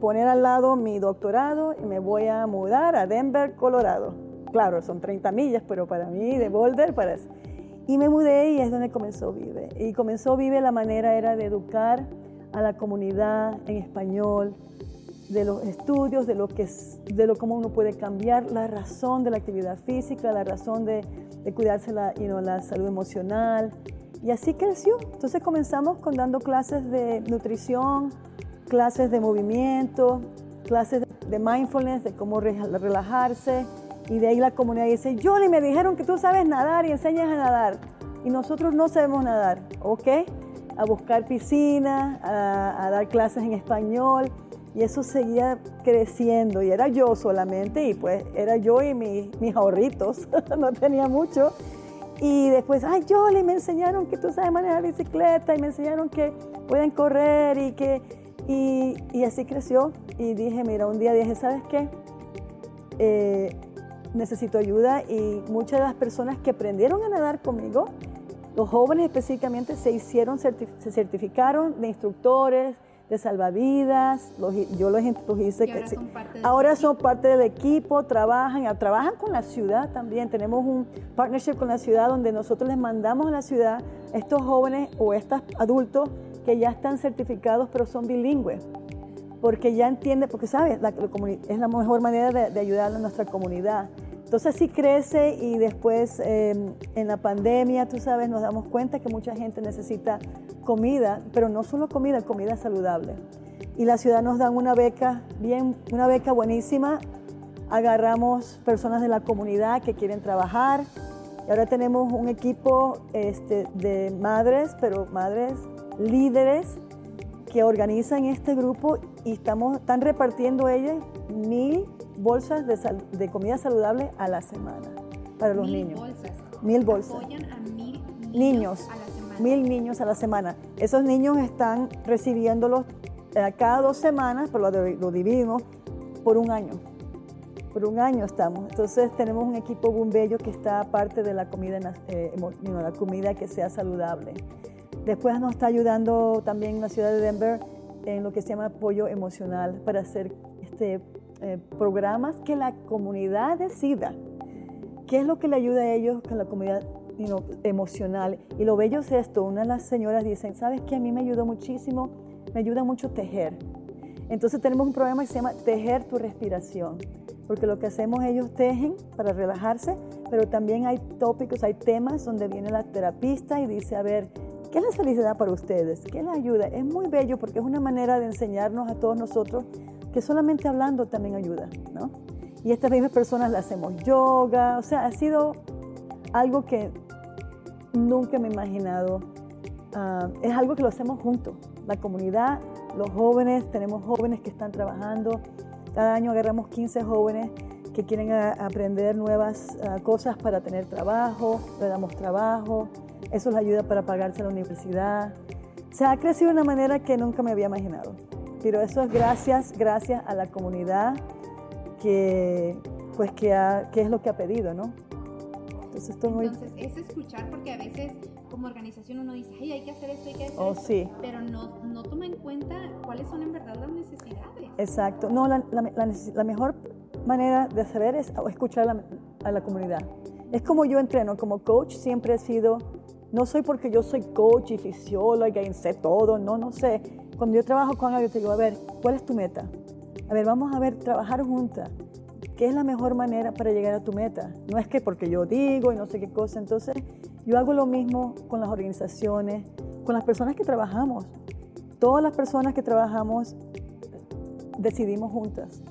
poner 0.00 0.28
al 0.28 0.42
lado 0.42 0.76
mi 0.76 0.98
doctorado 0.98 1.74
y 1.80 1.86
me 1.86 1.98
voy 1.98 2.28
a 2.28 2.46
mudar 2.46 2.96
a 2.96 3.06
Denver, 3.06 3.54
Colorado. 3.54 4.14
Claro, 4.52 4.82
son 4.82 5.00
30 5.00 5.32
millas, 5.32 5.62
pero 5.66 5.86
para 5.86 6.06
mí 6.10 6.36
de 6.36 6.48
Boulder, 6.48 6.94
para 6.94 7.14
eso. 7.14 7.28
Y 7.86 7.98
me 7.98 8.08
mudé 8.08 8.52
y 8.52 8.60
es 8.60 8.70
donde 8.70 8.90
comenzó 8.90 9.32
Vive. 9.32 9.68
Y 9.78 9.92
comenzó 9.92 10.36
Vive, 10.36 10.60
la 10.60 10.72
manera 10.72 11.16
era 11.16 11.36
de 11.36 11.46
educar 11.46 12.06
a 12.52 12.62
la 12.62 12.74
comunidad 12.74 13.58
en 13.66 13.78
español, 13.78 14.54
de 15.28 15.44
los 15.44 15.62
estudios, 15.64 16.26
de 16.26 16.34
lo 16.34 16.48
que 16.48 16.64
es, 16.64 16.98
de 17.06 17.26
lo 17.26 17.36
cómo 17.36 17.56
uno 17.56 17.70
puede 17.70 17.94
cambiar 17.96 18.50
la 18.50 18.66
razón 18.66 19.24
de 19.24 19.30
la 19.30 19.38
actividad 19.38 19.78
física, 19.78 20.32
la 20.32 20.44
razón 20.44 20.84
de, 20.84 21.02
de 21.44 21.52
cuidarse 21.54 21.92
la, 21.92 22.12
you 22.14 22.26
know, 22.26 22.40
la 22.40 22.60
salud 22.60 22.86
emocional. 22.86 23.70
Y 24.22 24.30
así 24.30 24.54
creció. 24.54 24.96
Entonces 25.12 25.42
comenzamos 25.42 25.98
con 25.98 26.14
dando 26.14 26.40
clases 26.40 26.90
de 26.90 27.20
nutrición, 27.22 28.10
clases 28.68 29.10
de 29.10 29.20
movimiento, 29.20 30.20
clases 30.64 31.04
de 31.28 31.38
mindfulness, 31.38 32.04
de 32.04 32.12
cómo 32.12 32.40
re- 32.40 32.58
relajarse. 32.78 33.66
Y 34.08 34.18
de 34.18 34.28
ahí 34.28 34.36
la 34.38 34.50
comunidad 34.50 34.86
dice, 34.86 35.16
Johnny, 35.22 35.48
me 35.48 35.60
dijeron 35.60 35.96
que 35.96 36.04
tú 36.04 36.18
sabes 36.18 36.46
nadar 36.46 36.84
y 36.86 36.92
enseñas 36.92 37.28
a 37.28 37.36
nadar. 37.36 37.78
Y 38.24 38.30
nosotros 38.30 38.74
no 38.74 38.88
sabemos 38.88 39.24
nadar, 39.24 39.60
¿ok? 39.82 40.08
A 40.76 40.84
buscar 40.86 41.26
piscina, 41.26 42.18
a, 42.22 42.86
a 42.86 42.90
dar 42.90 43.08
clases 43.08 43.42
en 43.42 43.52
español. 43.52 44.30
Y 44.74 44.82
eso 44.82 45.02
seguía 45.02 45.58
creciendo. 45.84 46.62
Y 46.62 46.70
era 46.70 46.88
yo 46.88 47.14
solamente, 47.14 47.88
y 47.88 47.94
pues 47.94 48.24
era 48.34 48.56
yo 48.56 48.82
y 48.82 48.92
mi- 48.94 49.30
mis 49.40 49.54
ahorritos. 49.54 50.28
no 50.58 50.72
tenía 50.72 51.06
mucho. 51.08 51.52
Y 52.20 52.50
después, 52.50 52.84
ay, 52.84 53.04
Jolie, 53.08 53.42
me 53.42 53.54
enseñaron 53.54 54.06
que 54.06 54.16
tú 54.16 54.32
sabes 54.32 54.50
manejar 54.52 54.82
bicicleta 54.82 55.54
y 55.54 55.60
me 55.60 55.68
enseñaron 55.68 56.08
que 56.08 56.32
pueden 56.68 56.90
correr 56.90 57.58
y 57.58 57.72
que... 57.72 58.02
Y, 58.46 59.24
así 59.24 59.44
creció. 59.46 59.92
Y 60.18 60.34
dije, 60.34 60.64
mira, 60.64 60.86
un 60.86 60.98
día 60.98 61.12
dije, 61.12 61.34
¿sabes 61.34 61.62
qué? 61.70 61.88
Eh, 62.98 63.56
necesito 64.12 64.58
ayuda 64.58 65.02
y 65.08 65.42
muchas 65.48 65.80
de 65.80 65.86
las 65.86 65.94
personas 65.94 66.38
que 66.38 66.50
aprendieron 66.50 67.02
a 67.02 67.08
nadar 67.08 67.42
conmigo, 67.42 67.86
los 68.54 68.68
jóvenes 68.68 69.06
específicamente, 69.06 69.74
se 69.76 69.90
hicieron, 69.90 70.38
se 70.38 70.52
certificaron 70.92 71.80
de 71.80 71.88
instructores, 71.88 72.76
de 73.14 73.18
salvavidas, 73.18 74.32
los- 74.38 74.54
yo 74.76 74.90
los, 74.90 75.02
Y 75.66 75.70
ahora 75.70 75.82
que- 75.84 75.94
son 75.96 76.06
parte 76.08 76.32
del 76.34 76.46
ahora 76.46 76.76
son 76.76 76.96
parte 76.96 77.28
del 77.28 77.40
equipo, 77.42 78.02
trabajan, 78.04 78.66
ah, 78.66 78.78
trabajan 78.78 79.14
con 79.16 79.32
la 79.32 79.42
ciudad 79.42 79.90
también. 79.92 80.28
Tenemos 80.28 80.64
un 80.64 80.86
partnership 81.16 81.54
con 81.56 81.68
la 81.68 81.78
ciudad 81.78 82.08
donde 82.08 82.32
nosotros 82.32 82.68
les 82.68 82.78
mandamos 82.78 83.26
a 83.26 83.30
la 83.30 83.42
ciudad 83.42 83.80
estos 84.12 84.42
jóvenes 84.42 84.88
o 84.98 85.14
estos 85.14 85.40
adultos 85.58 86.08
que 86.44 86.58
ya 86.58 86.70
están 86.70 86.98
certificados 86.98 87.68
pero 87.72 87.86
son 87.86 88.06
bilingües. 88.06 88.66
Porque 89.40 89.74
ya 89.74 89.88
entienden, 89.88 90.28
porque 90.30 90.46
sabes, 90.46 90.80
la, 90.80 90.90
la 90.90 91.08
es 91.48 91.58
la 91.58 91.68
mejor 91.68 92.00
manera 92.00 92.30
de, 92.30 92.50
de 92.50 92.60
ayudar 92.60 92.94
a 92.94 92.98
nuestra 92.98 93.26
comunidad. 93.26 93.88
Entonces 94.24 94.56
sí 94.56 94.68
crece 94.68 95.34
y 95.34 95.58
después 95.58 96.20
eh, 96.20 96.54
en 96.94 97.06
la 97.06 97.18
pandemia, 97.18 97.86
tú 97.86 97.98
sabes, 97.98 98.28
nos 98.28 98.42
damos 98.42 98.66
cuenta 98.66 98.98
que 98.98 99.08
mucha 99.08 99.36
gente 99.36 99.60
necesita 99.60 100.18
comida, 100.64 101.20
pero 101.32 101.48
no 101.48 101.62
solo 101.62 101.88
comida, 101.88 102.22
comida 102.22 102.56
saludable. 102.56 103.14
Y 103.76 103.84
la 103.84 103.98
ciudad 103.98 104.22
nos 104.22 104.38
da 104.38 104.50
una 104.50 104.74
beca, 104.74 105.22
bien, 105.40 105.76
una 105.92 106.06
beca 106.06 106.32
buenísima. 106.32 107.00
Agarramos 107.70 108.60
personas 108.64 109.02
de 109.02 109.08
la 109.08 109.20
comunidad 109.20 109.82
que 109.82 109.94
quieren 109.94 110.20
trabajar. 110.20 110.84
Y 111.46 111.50
ahora 111.50 111.66
tenemos 111.66 112.12
un 112.12 112.28
equipo 112.28 112.98
este, 113.12 113.66
de 113.74 114.10
madres, 114.18 114.74
pero 114.80 115.06
madres 115.12 115.52
líderes 115.98 116.78
que 117.54 117.62
organizan 117.62 118.24
este 118.24 118.56
grupo 118.56 118.98
y 119.24 119.30
estamos, 119.34 119.76
están 119.76 120.00
repartiendo 120.00 120.68
ellas 120.68 120.96
mil 121.32 121.84
bolsas 122.18 122.66
de, 122.66 122.76
sal- 122.76 123.04
de 123.12 123.28
comida 123.30 123.58
saludable 123.58 124.10
a 124.18 124.26
la 124.26 124.42
semana 124.42 124.88
para 125.38 125.54
los 125.54 125.64
Mil 125.70 125.86
niños. 125.86 126.00
bolsas. 126.00 126.32
Mil 126.62 126.84
bolsas. 126.84 127.14
Apoyan 127.22 127.44
a 127.52 127.56
mil 127.60 127.76
niños, 127.76 128.02
Niños, 128.34 128.88
a 128.90 128.96
la 128.96 129.06
semana. 129.06 129.38
mil 129.40 129.62
niños 129.68 130.00
a 130.00 130.04
la 130.04 130.14
semana. 130.16 130.56
Esos 130.78 131.04
niños 131.04 131.38
están 131.38 131.88
recibiéndolos 132.04 132.86
eh, 133.36 133.54
cada 133.56 133.82
dos 133.82 133.98
semanas, 133.98 134.48
pero 134.50 134.68
lo, 134.72 134.88
lo 134.90 135.10
dividimos 135.12 135.62
por 136.24 136.36
un 136.38 136.50
año. 136.50 136.72
Por 137.72 137.84
un 137.84 138.00
año 138.00 138.24
estamos. 138.24 138.68
Entonces 138.70 139.12
tenemos 139.16 139.44
un 139.44 139.54
equipo 139.54 139.92
bien 139.92 140.10
bello 140.10 140.38
que 140.38 140.50
está 140.50 140.80
aparte 140.80 141.22
de 141.22 141.32
la 141.34 141.48
comida, 141.48 141.94
eh, 142.08 142.34
la 142.64 142.90
comida 142.90 143.34
que 143.34 143.46
sea 143.46 143.70
saludable. 143.70 144.34
Después 145.04 145.38
nos 145.40 145.52
está 145.52 145.66
ayudando 145.66 146.42
también 146.44 146.80
la 146.80 146.88
ciudad 146.88 147.10
de 147.10 147.20
Denver 147.20 147.60
en 148.06 148.22
lo 148.22 148.32
que 148.32 148.42
se 148.42 148.48
llama 148.48 148.66
apoyo 148.66 149.06
emocional 149.06 149.80
para 149.84 150.00
hacer 150.00 150.32
este, 150.62 151.00
eh, 151.40 151.58
programas 151.78 152.36
que 152.44 152.56
la 152.56 152.74
comunidad 152.86 153.58
decida 153.58 154.14
qué 155.06 155.20
es 155.20 155.26
lo 155.26 155.38
que 155.38 155.48
le 155.48 155.56
ayuda 155.56 155.82
a 155.82 155.92
ellos 155.92 156.22
con 156.26 156.38
la 156.38 156.44
comunidad 156.46 156.82
you 157.18 157.36
emocional. 157.62 158.38
Y 158.58 158.64
lo 158.64 158.76
bello 158.76 159.00
es 159.00 159.12
esto, 159.12 159.44
una 159.44 159.62
de 159.62 159.68
las 159.68 159.82
señoras 159.82 160.24
dicen, 160.24 160.54
¿sabes 160.54 160.80
qué? 160.82 160.96
A 160.96 161.00
mí 161.00 161.12
me 161.12 161.20
ayudó 161.20 161.46
muchísimo, 161.46 162.10
me 162.52 162.60
ayuda 162.60 162.84
mucho 162.84 163.10
tejer. 163.10 163.56
Entonces 164.28 164.60
tenemos 164.60 164.86
un 164.86 164.92
programa 164.92 165.22
que 165.22 165.28
se 165.28 165.34
llama 165.34 165.52
Tejer 165.52 166.04
tu 166.04 166.18
respiración, 166.18 166.98
porque 167.46 167.66
lo 167.66 167.78
que 167.78 167.86
hacemos 167.86 168.24
ellos 168.24 168.52
tejen 168.54 168.94
para 169.16 169.32
relajarse, 169.32 169.96
pero 170.30 170.48
también 170.48 170.86
hay 170.86 170.98
tópicos, 171.18 171.62
hay 171.62 171.74
temas 171.74 172.24
donde 172.24 172.48
viene 172.48 172.70
la 172.70 172.84
terapista 172.84 173.60
y 173.60 173.66
dice, 173.66 173.96
a 173.96 174.02
ver, 174.02 174.28
¿qué 174.74 174.80
es 174.80 174.84
la 174.86 174.90
felicidad 174.90 175.36
para 175.36 175.52
ustedes? 175.52 176.00
¿Qué 176.00 176.20
les 176.20 176.36
ayuda? 176.36 176.66
Es 176.66 176.84
muy 176.84 177.06
bello 177.06 177.38
porque 177.38 177.60
es 177.60 177.64
una 177.64 177.78
manera 177.78 178.18
de 178.18 178.26
enseñarnos 178.26 178.90
a 178.90 178.96
todos 178.96 179.16
nosotros 179.16 179.64
que 180.12 180.20
solamente 180.20 180.66
hablando 180.66 181.06
también 181.06 181.36
ayuda, 181.36 181.68
¿no? 181.92 182.10
Y 182.64 182.72
estas 182.72 182.90
mismas 182.90 183.12
personas 183.12 183.52
le 183.52 183.58
hacemos 183.58 183.94
yoga, 184.02 184.76
o 184.76 184.82
sea, 184.82 185.06
ha 185.06 185.12
sido 185.12 185.52
algo 186.32 186.64
que 186.64 186.90
nunca 187.92 188.40
me 188.40 188.48
he 188.48 188.52
imaginado. 188.52 189.20
Ah, 189.94 190.28
es 190.42 190.52
algo 190.52 190.74
que 190.74 190.82
lo 190.82 190.88
hacemos 190.88 191.20
juntos, 191.20 191.54
la 191.86 191.94
comunidad, 192.00 192.58
los 192.96 193.10
jóvenes, 193.10 193.70
tenemos 193.70 194.02
jóvenes 194.02 194.40
que 194.40 194.50
están 194.50 194.72
trabajando 194.72 195.40
Cada 195.94 196.14
año 196.14 196.32
agarramos 196.32 196.66
15 196.66 197.04
jóvenes 197.04 197.48
que 197.94 198.04
quieren 198.04 198.32
aprender 198.32 199.16
nuevas 199.16 199.76
cosas 200.02 200.36
para 200.36 200.60
tener 200.60 200.86
trabajo, 200.86 201.60
le 201.80 201.88
damos 201.88 202.14
trabajo, 202.16 202.88
eso 203.30 203.50
les 203.50 203.58
ayuda 203.60 203.82
para 203.84 204.02
pagarse 204.02 204.42
la 204.42 204.48
universidad. 204.48 205.32
Se 205.90 206.04
ha 206.04 206.16
crecido 206.18 206.48
de 206.48 206.54
una 206.54 206.64
manera 206.64 206.98
que 206.98 207.16
nunca 207.16 207.42
me 207.42 207.52
había 207.52 207.66
imaginado, 207.66 208.16
pero 208.62 208.80
eso 208.80 209.02
es 209.02 209.12
gracias, 209.12 209.72
gracias 209.78 210.22
a 210.26 210.34
la 210.34 210.48
comunidad 210.48 211.14
que, 212.02 212.76
pues, 213.16 213.32
que, 213.32 213.56
que 213.92 214.02
es 214.02 214.10
lo 214.10 214.20
que 214.20 214.28
ha 214.28 214.36
pedido, 214.36 214.74
¿no? 214.74 214.92
Entonces, 215.94 216.16
Entonces, 216.24 216.72
es 216.76 216.96
escuchar 216.96 217.48
porque 217.50 217.72
a 217.72 217.76
veces 217.76 218.12
como 218.50 218.66
organización 218.66 219.20
uno 219.20 219.32
dice, 219.32 219.52
hey, 219.60 219.72
hay 219.72 219.84
que 219.84 219.92
hacer 219.92 220.10
esto, 220.10 220.28
hay 220.28 220.34
que 220.34 220.44
hacer 220.46 220.58
oh, 220.58 220.74
sí. 220.74 221.08
pero 221.20 221.40
no, 221.40 221.84
no 221.84 222.02
toma 222.02 222.26
en 222.26 222.36
cuenta 222.36 222.76
cuáles 223.04 223.28
son 223.28 223.42
en 223.42 223.52
verdad 223.52 223.76
las 223.76 223.88
necesidades. 223.88 224.70
Exacto. 224.76 225.30
No, 225.30 225.46
la, 225.46 225.62
la, 225.70 226.12
la, 226.34 226.44
mejor 226.44 226.74
manera 227.26 227.68
de 227.68 227.84
saber 227.84 228.14
es 228.14 228.32
escuchar 228.48 228.88
a 228.88 228.94
la, 228.94 229.04
a 229.44 229.52
la 229.52 229.62
comunidad. 229.62 230.00
Es 230.52 230.62
como 230.62 230.84
yo 230.84 230.98
entreno, 230.98 231.36
como 231.36 231.58
coach 231.58 231.94
siempre 231.94 232.34
he 232.34 232.38
sido, 232.38 232.78
no 233.32 233.46
soy 233.46 233.62
porque 233.62 233.90
yo 233.90 234.02
soy 234.02 234.22
coach 234.22 234.70
y 234.70 234.78
fisióloga 234.78 235.60
y 235.60 235.72
sé 235.74 235.94
todo, 235.94 236.38
no, 236.38 236.56
no 236.56 236.70
sé. 236.70 237.02
Cuando 237.36 237.56
yo 237.56 237.64
trabajo 237.64 237.96
con 237.96 238.12
alguien, 238.12 238.30
te 238.30 238.38
digo, 238.38 238.52
a 238.52 238.56
ver, 238.56 238.78
¿cuál 239.02 239.14
es 239.14 239.26
tu 239.26 239.34
meta? 239.34 239.68
A 240.30 240.34
ver, 240.34 240.46
vamos 240.46 240.74
a 240.74 240.78
ver, 240.78 240.94
trabajar 240.96 241.42
juntas. 241.42 241.90
¿Qué 242.56 242.66
es 242.66 242.74
la 242.74 242.84
mejor 242.84 243.16
manera 243.16 243.52
para 243.52 243.72
llegar 243.72 243.94
a 243.94 244.00
tu 244.00 244.12
meta? 244.12 244.52
No 244.70 244.78
es 244.78 244.86
que 244.86 245.00
porque 245.00 245.28
yo 245.28 245.44
digo 245.44 245.92
y 245.92 245.96
no 245.96 246.06
sé 246.06 246.20
qué 246.20 246.30
cosa. 246.30 246.60
Entonces, 246.60 246.94
yo 247.44 247.58
hago 247.58 247.72
lo 247.72 247.86
mismo 247.86 248.36
con 248.46 248.60
las 248.60 248.68
organizaciones, 248.68 249.66
con 250.04 250.14
las 250.14 250.24
personas 250.24 250.54
que 250.54 250.62
trabajamos. 250.62 251.26
Todas 251.98 252.22
las 252.22 252.34
personas 252.34 252.72
que 252.74 252.82
trabajamos 252.82 253.56
decidimos 254.78 255.32
juntas. 255.32 255.82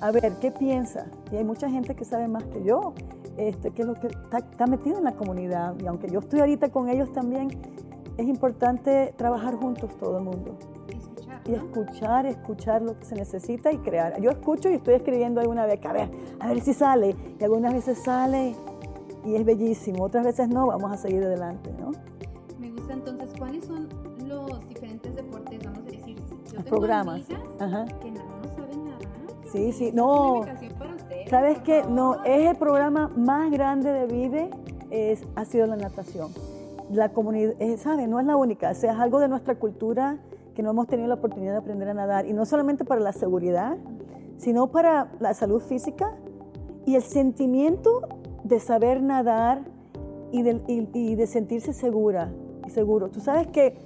A 0.00 0.10
ver, 0.10 0.34
¿qué 0.40 0.50
piensa? 0.50 1.06
Y 1.30 1.36
hay 1.36 1.44
mucha 1.44 1.68
gente 1.68 1.94
que 1.94 2.04
sabe 2.04 2.26
más 2.28 2.44
que 2.44 2.64
yo, 2.64 2.94
este, 3.36 3.70
que 3.70 3.82
es 3.82 3.88
lo 3.88 3.94
que 3.94 4.08
está, 4.08 4.38
está 4.38 4.66
metida 4.66 4.98
en 4.98 5.04
la 5.04 5.12
comunidad. 5.12 5.78
Y 5.78 5.86
aunque 5.86 6.08
yo 6.08 6.20
estoy 6.20 6.40
ahorita 6.40 6.70
con 6.70 6.88
ellos 6.88 7.12
también, 7.12 7.48
es 8.16 8.26
importante 8.26 9.14
trabajar 9.16 9.56
juntos 9.56 9.96
todo 9.98 10.18
el 10.18 10.24
mundo 10.24 10.56
y 11.46 11.54
escuchar, 11.54 12.26
escuchar 12.26 12.82
lo 12.82 12.98
que 12.98 13.04
se 13.04 13.14
necesita 13.14 13.72
y 13.72 13.78
crear. 13.78 14.20
Yo 14.20 14.30
escucho 14.30 14.70
y 14.70 14.74
estoy 14.74 14.94
escribiendo 14.94 15.40
alguna 15.40 15.66
vez, 15.66 15.84
a 15.84 15.92
ver, 15.92 16.10
a 16.38 16.48
ver 16.48 16.60
si 16.60 16.74
sale. 16.74 17.16
Y 17.38 17.44
algunas 17.44 17.72
veces 17.72 17.98
sale 17.98 18.54
y 19.24 19.34
es 19.34 19.44
bellísimo, 19.44 20.04
otras 20.04 20.24
veces 20.24 20.48
no, 20.48 20.66
vamos 20.66 20.92
a 20.92 20.96
seguir 20.96 21.22
adelante, 21.24 21.70
¿no? 21.78 21.92
Me 22.58 22.70
gusta 22.70 22.94
entonces, 22.94 23.30
¿cuáles 23.38 23.64
son 23.64 23.88
los 24.26 24.68
diferentes 24.68 25.14
deportes, 25.14 25.60
vamos 25.64 25.80
a 25.80 25.90
decir? 25.90 26.16
Yo 26.46 26.56
los 26.56 26.64
programas. 26.64 27.22
Ajá. 27.58 27.86
Sí, 29.52 29.72
sí, 29.72 29.90
no. 29.92 30.42
¿Sabes 31.28 31.58
qué? 31.60 31.84
No, 31.88 32.24
es 32.24 32.48
el 32.50 32.56
programa 32.56 33.08
más 33.16 33.50
grande 33.50 33.92
de 33.92 34.06
Vive, 34.06 34.50
es, 34.90 35.24
ha 35.34 35.44
sido 35.44 35.66
la 35.66 35.76
natación. 35.76 36.32
La 36.90 37.10
comunidad, 37.10 37.54
¿sabes? 37.78 38.08
No 38.08 38.20
es 38.20 38.26
la 38.26 38.36
única, 38.36 38.70
o 38.70 38.74
sea, 38.74 38.92
es 38.92 38.98
algo 38.98 39.20
de 39.20 39.28
nuestra 39.28 39.56
cultura 39.56 40.18
que 40.54 40.62
no 40.62 40.70
hemos 40.70 40.88
tenido 40.88 41.08
la 41.08 41.14
oportunidad 41.14 41.52
de 41.52 41.58
aprender 41.58 41.88
a 41.88 41.94
nadar, 41.94 42.26
y 42.26 42.32
no 42.32 42.44
solamente 42.46 42.84
para 42.84 43.00
la 43.00 43.12
seguridad, 43.12 43.76
sino 44.38 44.68
para 44.68 45.12
la 45.20 45.34
salud 45.34 45.60
física 45.60 46.16
y 46.86 46.96
el 46.96 47.02
sentimiento 47.02 48.08
de 48.44 48.58
saber 48.58 49.02
nadar 49.02 49.62
y 50.32 50.42
de, 50.42 50.60
y, 50.66 51.14
de 51.14 51.26
sentirse 51.26 51.72
segura 51.72 52.32
y 52.66 52.70
seguro. 52.70 53.10
Tú 53.10 53.20
sabes 53.20 53.48
que 53.48 53.76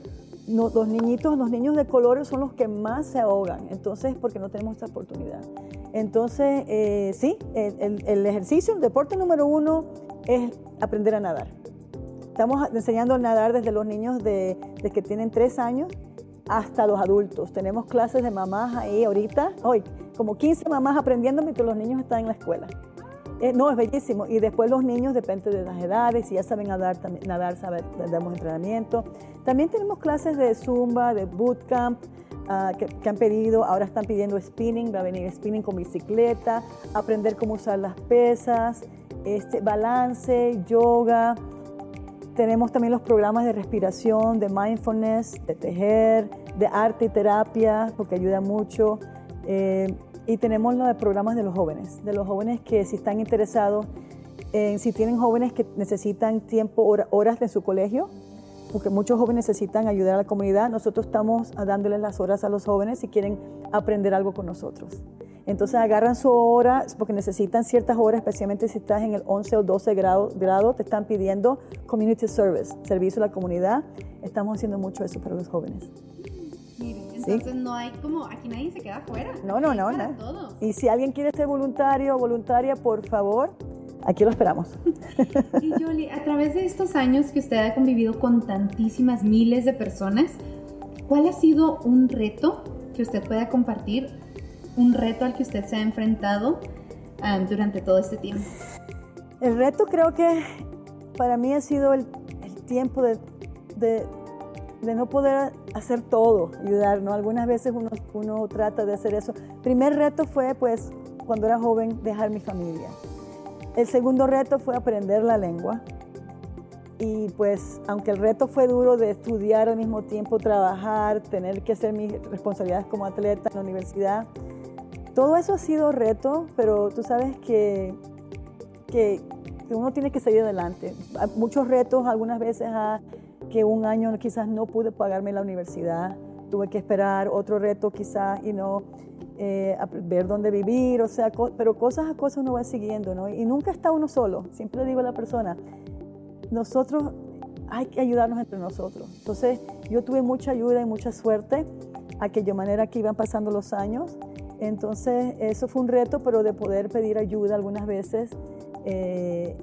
los 0.46 0.88
niñitos, 0.88 1.38
los 1.38 1.50
niños 1.50 1.76
de 1.76 1.86
colores 1.86 2.28
son 2.28 2.40
los 2.40 2.52
que 2.52 2.68
más 2.68 3.06
se 3.06 3.20
ahogan, 3.20 3.66
entonces 3.70 4.14
porque 4.20 4.38
no 4.38 4.50
tenemos 4.50 4.74
esta 4.74 4.86
oportunidad. 4.86 5.40
Entonces, 5.92 6.64
eh, 6.68 7.12
sí, 7.14 7.38
el, 7.54 8.26
ejercicio, 8.26 8.74
el 8.74 8.80
deporte 8.80 9.16
número 9.16 9.46
uno 9.46 9.84
es 10.26 10.52
aprender 10.80 11.14
a 11.14 11.20
nadar. 11.20 11.46
Estamos 12.22 12.68
enseñando 12.74 13.14
a 13.14 13.18
nadar 13.18 13.52
desde 13.52 13.70
los 13.70 13.86
niños 13.86 14.22
de, 14.22 14.58
de 14.82 14.90
que 14.90 15.02
tienen 15.02 15.30
tres 15.30 15.58
años 15.58 15.88
hasta 16.48 16.86
los 16.86 17.00
adultos. 17.00 17.52
Tenemos 17.52 17.86
clases 17.86 18.22
de 18.22 18.30
mamás 18.30 18.76
ahí 18.76 19.04
ahorita, 19.04 19.52
hoy, 19.62 19.82
como 20.16 20.36
15 20.36 20.68
mamás 20.68 20.96
aprendiendo 20.96 21.42
mientras 21.42 21.66
los 21.66 21.76
niños 21.76 22.00
están 22.00 22.20
en 22.20 22.26
la 22.26 22.32
escuela. 22.32 22.66
Eh, 23.40 23.52
no, 23.52 23.70
es 23.70 23.76
bellísimo. 23.76 24.26
Y 24.26 24.40
después 24.40 24.70
los 24.70 24.84
niños, 24.84 25.14
depende 25.14 25.50
de 25.50 25.64
las 25.64 25.82
edades, 25.82 26.28
si 26.28 26.34
ya 26.34 26.42
saben 26.42 26.68
nadar, 26.68 26.96
nadar 27.26 27.56
saber, 27.56 27.84
damos 28.10 28.34
entrenamiento. 28.34 29.04
También 29.44 29.68
tenemos 29.68 29.98
clases 29.98 30.36
de 30.38 30.54
zumba, 30.54 31.12
de 31.12 31.26
bootcamp, 31.26 32.02
uh, 32.44 32.76
que, 32.76 33.08
han 33.08 33.16
pedido, 33.16 33.64
ahora 33.64 33.84
están 33.84 34.06
pidiendo 34.06 34.40
spinning, 34.40 34.94
va 34.94 35.00
a 35.00 35.02
venir 35.02 35.30
spinning 35.30 35.62
con 35.62 35.76
bicicleta, 35.76 36.62
aprender 36.94 37.36
cómo 37.36 37.54
usar 37.54 37.78
las 37.78 37.94
pesas, 37.94 38.82
este, 39.24 39.60
balance, 39.60 40.62
yoga, 40.66 41.34
tenemos 42.34 42.72
también 42.72 42.90
los 42.90 43.02
programas 43.02 43.44
de 43.44 43.52
respiración, 43.52 44.40
de 44.40 44.48
mindfulness, 44.48 45.34
de 45.46 45.54
tejer, 45.54 46.30
de 46.58 46.66
arte 46.66 47.04
y 47.04 47.08
terapia, 47.08 47.92
porque 47.96 48.16
ayuda 48.16 48.40
mucho. 48.40 48.98
Eh, 49.46 49.94
y 50.26 50.38
tenemos 50.38 50.74
los 50.74 50.96
programas 50.96 51.36
de 51.36 51.42
los 51.42 51.54
jóvenes, 51.54 52.02
de 52.02 52.12
los 52.14 52.26
jóvenes 52.26 52.60
que 52.62 52.84
si 52.86 52.96
están 52.96 53.20
interesados, 53.20 53.86
si 54.78 54.92
tienen 54.92 55.18
jóvenes 55.18 55.52
que 55.52 55.66
necesitan 55.76 56.40
tiempo, 56.40 56.96
horas 57.10 57.42
en 57.42 57.48
su 57.48 57.62
colegio, 57.62 58.08
porque 58.74 58.90
muchos 58.90 59.20
jóvenes 59.20 59.46
necesitan 59.46 59.86
ayudar 59.86 60.14
a 60.14 60.16
la 60.16 60.24
comunidad, 60.24 60.68
nosotros 60.68 61.06
estamos 61.06 61.52
dándoles 61.52 62.00
las 62.00 62.18
horas 62.18 62.42
a 62.42 62.48
los 62.48 62.64
jóvenes 62.64 62.98
si 62.98 63.06
quieren 63.06 63.38
aprender 63.70 64.12
algo 64.14 64.34
con 64.34 64.46
nosotros. 64.46 65.00
Entonces 65.46 65.76
agarran 65.76 66.16
su 66.16 66.28
hora, 66.28 66.84
porque 66.98 67.12
necesitan 67.12 67.62
ciertas 67.62 67.96
horas, 67.96 68.18
especialmente 68.18 68.66
si 68.66 68.78
estás 68.78 69.02
en 69.02 69.14
el 69.14 69.22
11 69.26 69.58
o 69.58 69.62
12 69.62 69.94
grado, 69.94 70.30
grado 70.34 70.74
te 70.74 70.82
están 70.82 71.04
pidiendo 71.04 71.60
community 71.86 72.26
service, 72.26 72.74
servicio 72.82 73.22
a 73.22 73.28
la 73.28 73.32
comunidad. 73.32 73.84
Estamos 74.22 74.56
haciendo 74.56 74.76
mucho 74.76 75.04
eso 75.04 75.20
para 75.20 75.36
los 75.36 75.46
jóvenes. 75.46 75.88
entonces 76.80 77.54
no 77.54 77.74
hay 77.74 77.92
como, 78.02 78.24
aquí 78.24 78.48
nadie 78.48 78.72
se 78.72 78.80
queda 78.80 78.96
afuera. 78.96 79.34
No, 79.44 79.60
no, 79.60 79.72
no. 79.72 79.92
no. 79.92 80.48
Y 80.60 80.72
si 80.72 80.88
alguien 80.88 81.12
quiere 81.12 81.30
ser 81.30 81.46
voluntario 81.46 82.16
o 82.16 82.18
voluntaria, 82.18 82.74
por 82.74 83.06
favor, 83.06 83.50
aquí 84.04 84.24
lo 84.24 84.30
esperamos. 84.30 84.68
Y 85.60 85.70
Jolie, 85.82 86.10
a 86.10 86.22
través 86.24 86.54
de 86.54 86.64
estos 86.64 86.94
años 86.94 87.26
que 87.26 87.38
usted 87.38 87.56
ha 87.56 87.74
convivido 87.74 88.18
con 88.18 88.46
tantísimas 88.46 89.22
miles 89.22 89.64
de 89.64 89.72
personas, 89.72 90.32
¿cuál 91.08 91.26
ha 91.28 91.32
sido 91.32 91.78
un 91.80 92.08
reto 92.08 92.64
que 92.94 93.02
usted 93.02 93.22
pueda 93.22 93.48
compartir 93.48 94.08
un 94.76 94.92
reto 94.92 95.24
al 95.24 95.34
que 95.34 95.42
usted 95.42 95.64
se 95.64 95.76
ha 95.76 95.80
enfrentado 95.80 96.60
um, 97.22 97.46
durante 97.46 97.80
todo 97.80 97.98
este 97.98 98.16
tiempo? 98.16 98.44
El 99.40 99.56
reto 99.56 99.86
creo 99.86 100.14
que 100.14 100.42
para 101.16 101.36
mí 101.36 101.52
ha 101.54 101.60
sido 101.60 101.92
el, 101.92 102.06
tiempo 102.66 103.02
de, 103.02 103.18
de, 103.76 104.94
no 104.94 105.06
poder 105.10 105.52
hacer 105.74 106.00
todo, 106.00 106.50
ayudar, 106.64 107.02
¿no? 107.02 107.12
Algunas 107.12 107.46
veces 107.46 107.74
uno, 107.76 107.90
uno 108.14 108.48
trata 108.48 108.86
de 108.86 108.94
hacer 108.94 109.12
eso. 109.12 109.34
El 109.36 109.60
primer 109.60 109.96
reto 109.96 110.24
fue, 110.24 110.54
pues, 110.54 110.90
cuando 111.26 111.46
era 111.46 111.58
joven, 111.58 112.02
dejar 112.02 112.30
mi 112.30 112.40
familia. 112.40 112.88
El 113.76 113.86
segundo 113.88 114.26
reto 114.26 114.58
fue 114.58 114.76
aprender 114.76 115.22
la 115.22 115.36
lengua. 115.36 115.80
Y 116.98 117.28
pues, 117.30 117.80
aunque 117.88 118.12
el 118.12 118.18
reto 118.18 118.46
fue 118.46 118.68
duro 118.68 118.96
de 118.96 119.10
estudiar 119.10 119.68
al 119.68 119.76
mismo 119.76 120.02
tiempo, 120.02 120.38
trabajar, 120.38 121.20
tener 121.20 121.62
que 121.62 121.72
hacer 121.72 121.92
mis 121.92 122.12
responsabilidades 122.30 122.86
como 122.86 123.04
atleta 123.04 123.50
en 123.50 123.56
la 123.56 123.60
universidad, 123.62 124.26
todo 125.14 125.36
eso 125.36 125.54
ha 125.54 125.58
sido 125.58 125.90
reto, 125.90 126.46
pero 126.56 126.90
tú 126.90 127.02
sabes 127.02 127.36
que, 127.38 127.94
que, 128.86 129.20
uno 129.70 129.92
tiene 129.92 130.12
que 130.12 130.20
seguir 130.20 130.42
adelante. 130.42 130.94
Muchos 131.36 131.66
retos, 131.66 132.06
algunas 132.06 132.38
veces 132.38 132.68
a 132.70 133.00
que 133.50 133.64
un 133.64 133.86
año 133.86 134.16
quizás 134.18 134.46
no 134.46 134.66
pude 134.66 134.92
pagarme 134.92 135.32
la 135.32 135.40
universidad, 135.40 136.16
tuve 136.50 136.68
que 136.68 136.78
esperar 136.78 137.28
otro 137.28 137.58
reto 137.58 137.90
quizás 137.90 138.40
y 138.44 138.52
no 138.52 138.82
eh, 139.38 139.76
ver 140.02 140.26
dónde 140.26 140.50
vivir, 140.50 141.02
o 141.02 141.08
sea, 141.08 141.30
pero 141.56 141.74
cosas 141.74 142.10
a 142.10 142.14
cosas 142.14 142.38
uno 142.38 142.52
va 142.52 142.64
siguiendo, 142.64 143.14
¿no? 143.14 143.28
Y 143.28 143.44
nunca 143.44 143.70
está 143.70 143.92
uno 143.92 144.08
solo, 144.08 144.46
siempre 144.52 144.84
digo 144.84 145.00
a 145.00 145.02
la 145.02 145.12
persona, 145.12 145.56
nosotros 146.50 147.12
hay 147.68 147.86
que 147.86 148.00
ayudarnos 148.00 148.38
entre 148.38 148.58
nosotros. 148.58 149.08
Entonces 149.18 149.60
yo 149.90 150.04
tuve 150.04 150.22
mucha 150.22 150.52
ayuda 150.52 150.80
y 150.80 150.84
mucha 150.84 151.12
suerte 151.12 151.64
a 152.20 152.26
aquella 152.26 152.54
manera 152.54 152.86
que 152.86 153.00
iban 153.00 153.14
pasando 153.14 153.50
los 153.50 153.72
años 153.72 154.16
entonces, 154.60 155.34
eso 155.40 155.68
fue 155.68 155.82
un 155.82 155.88
reto, 155.88 156.20
pero 156.20 156.42
de 156.42 156.52
poder 156.52 156.88
pedir 156.88 157.18
ayuda 157.18 157.54
algunas 157.54 157.86
veces. 157.86 158.30
Eh, 158.84 159.56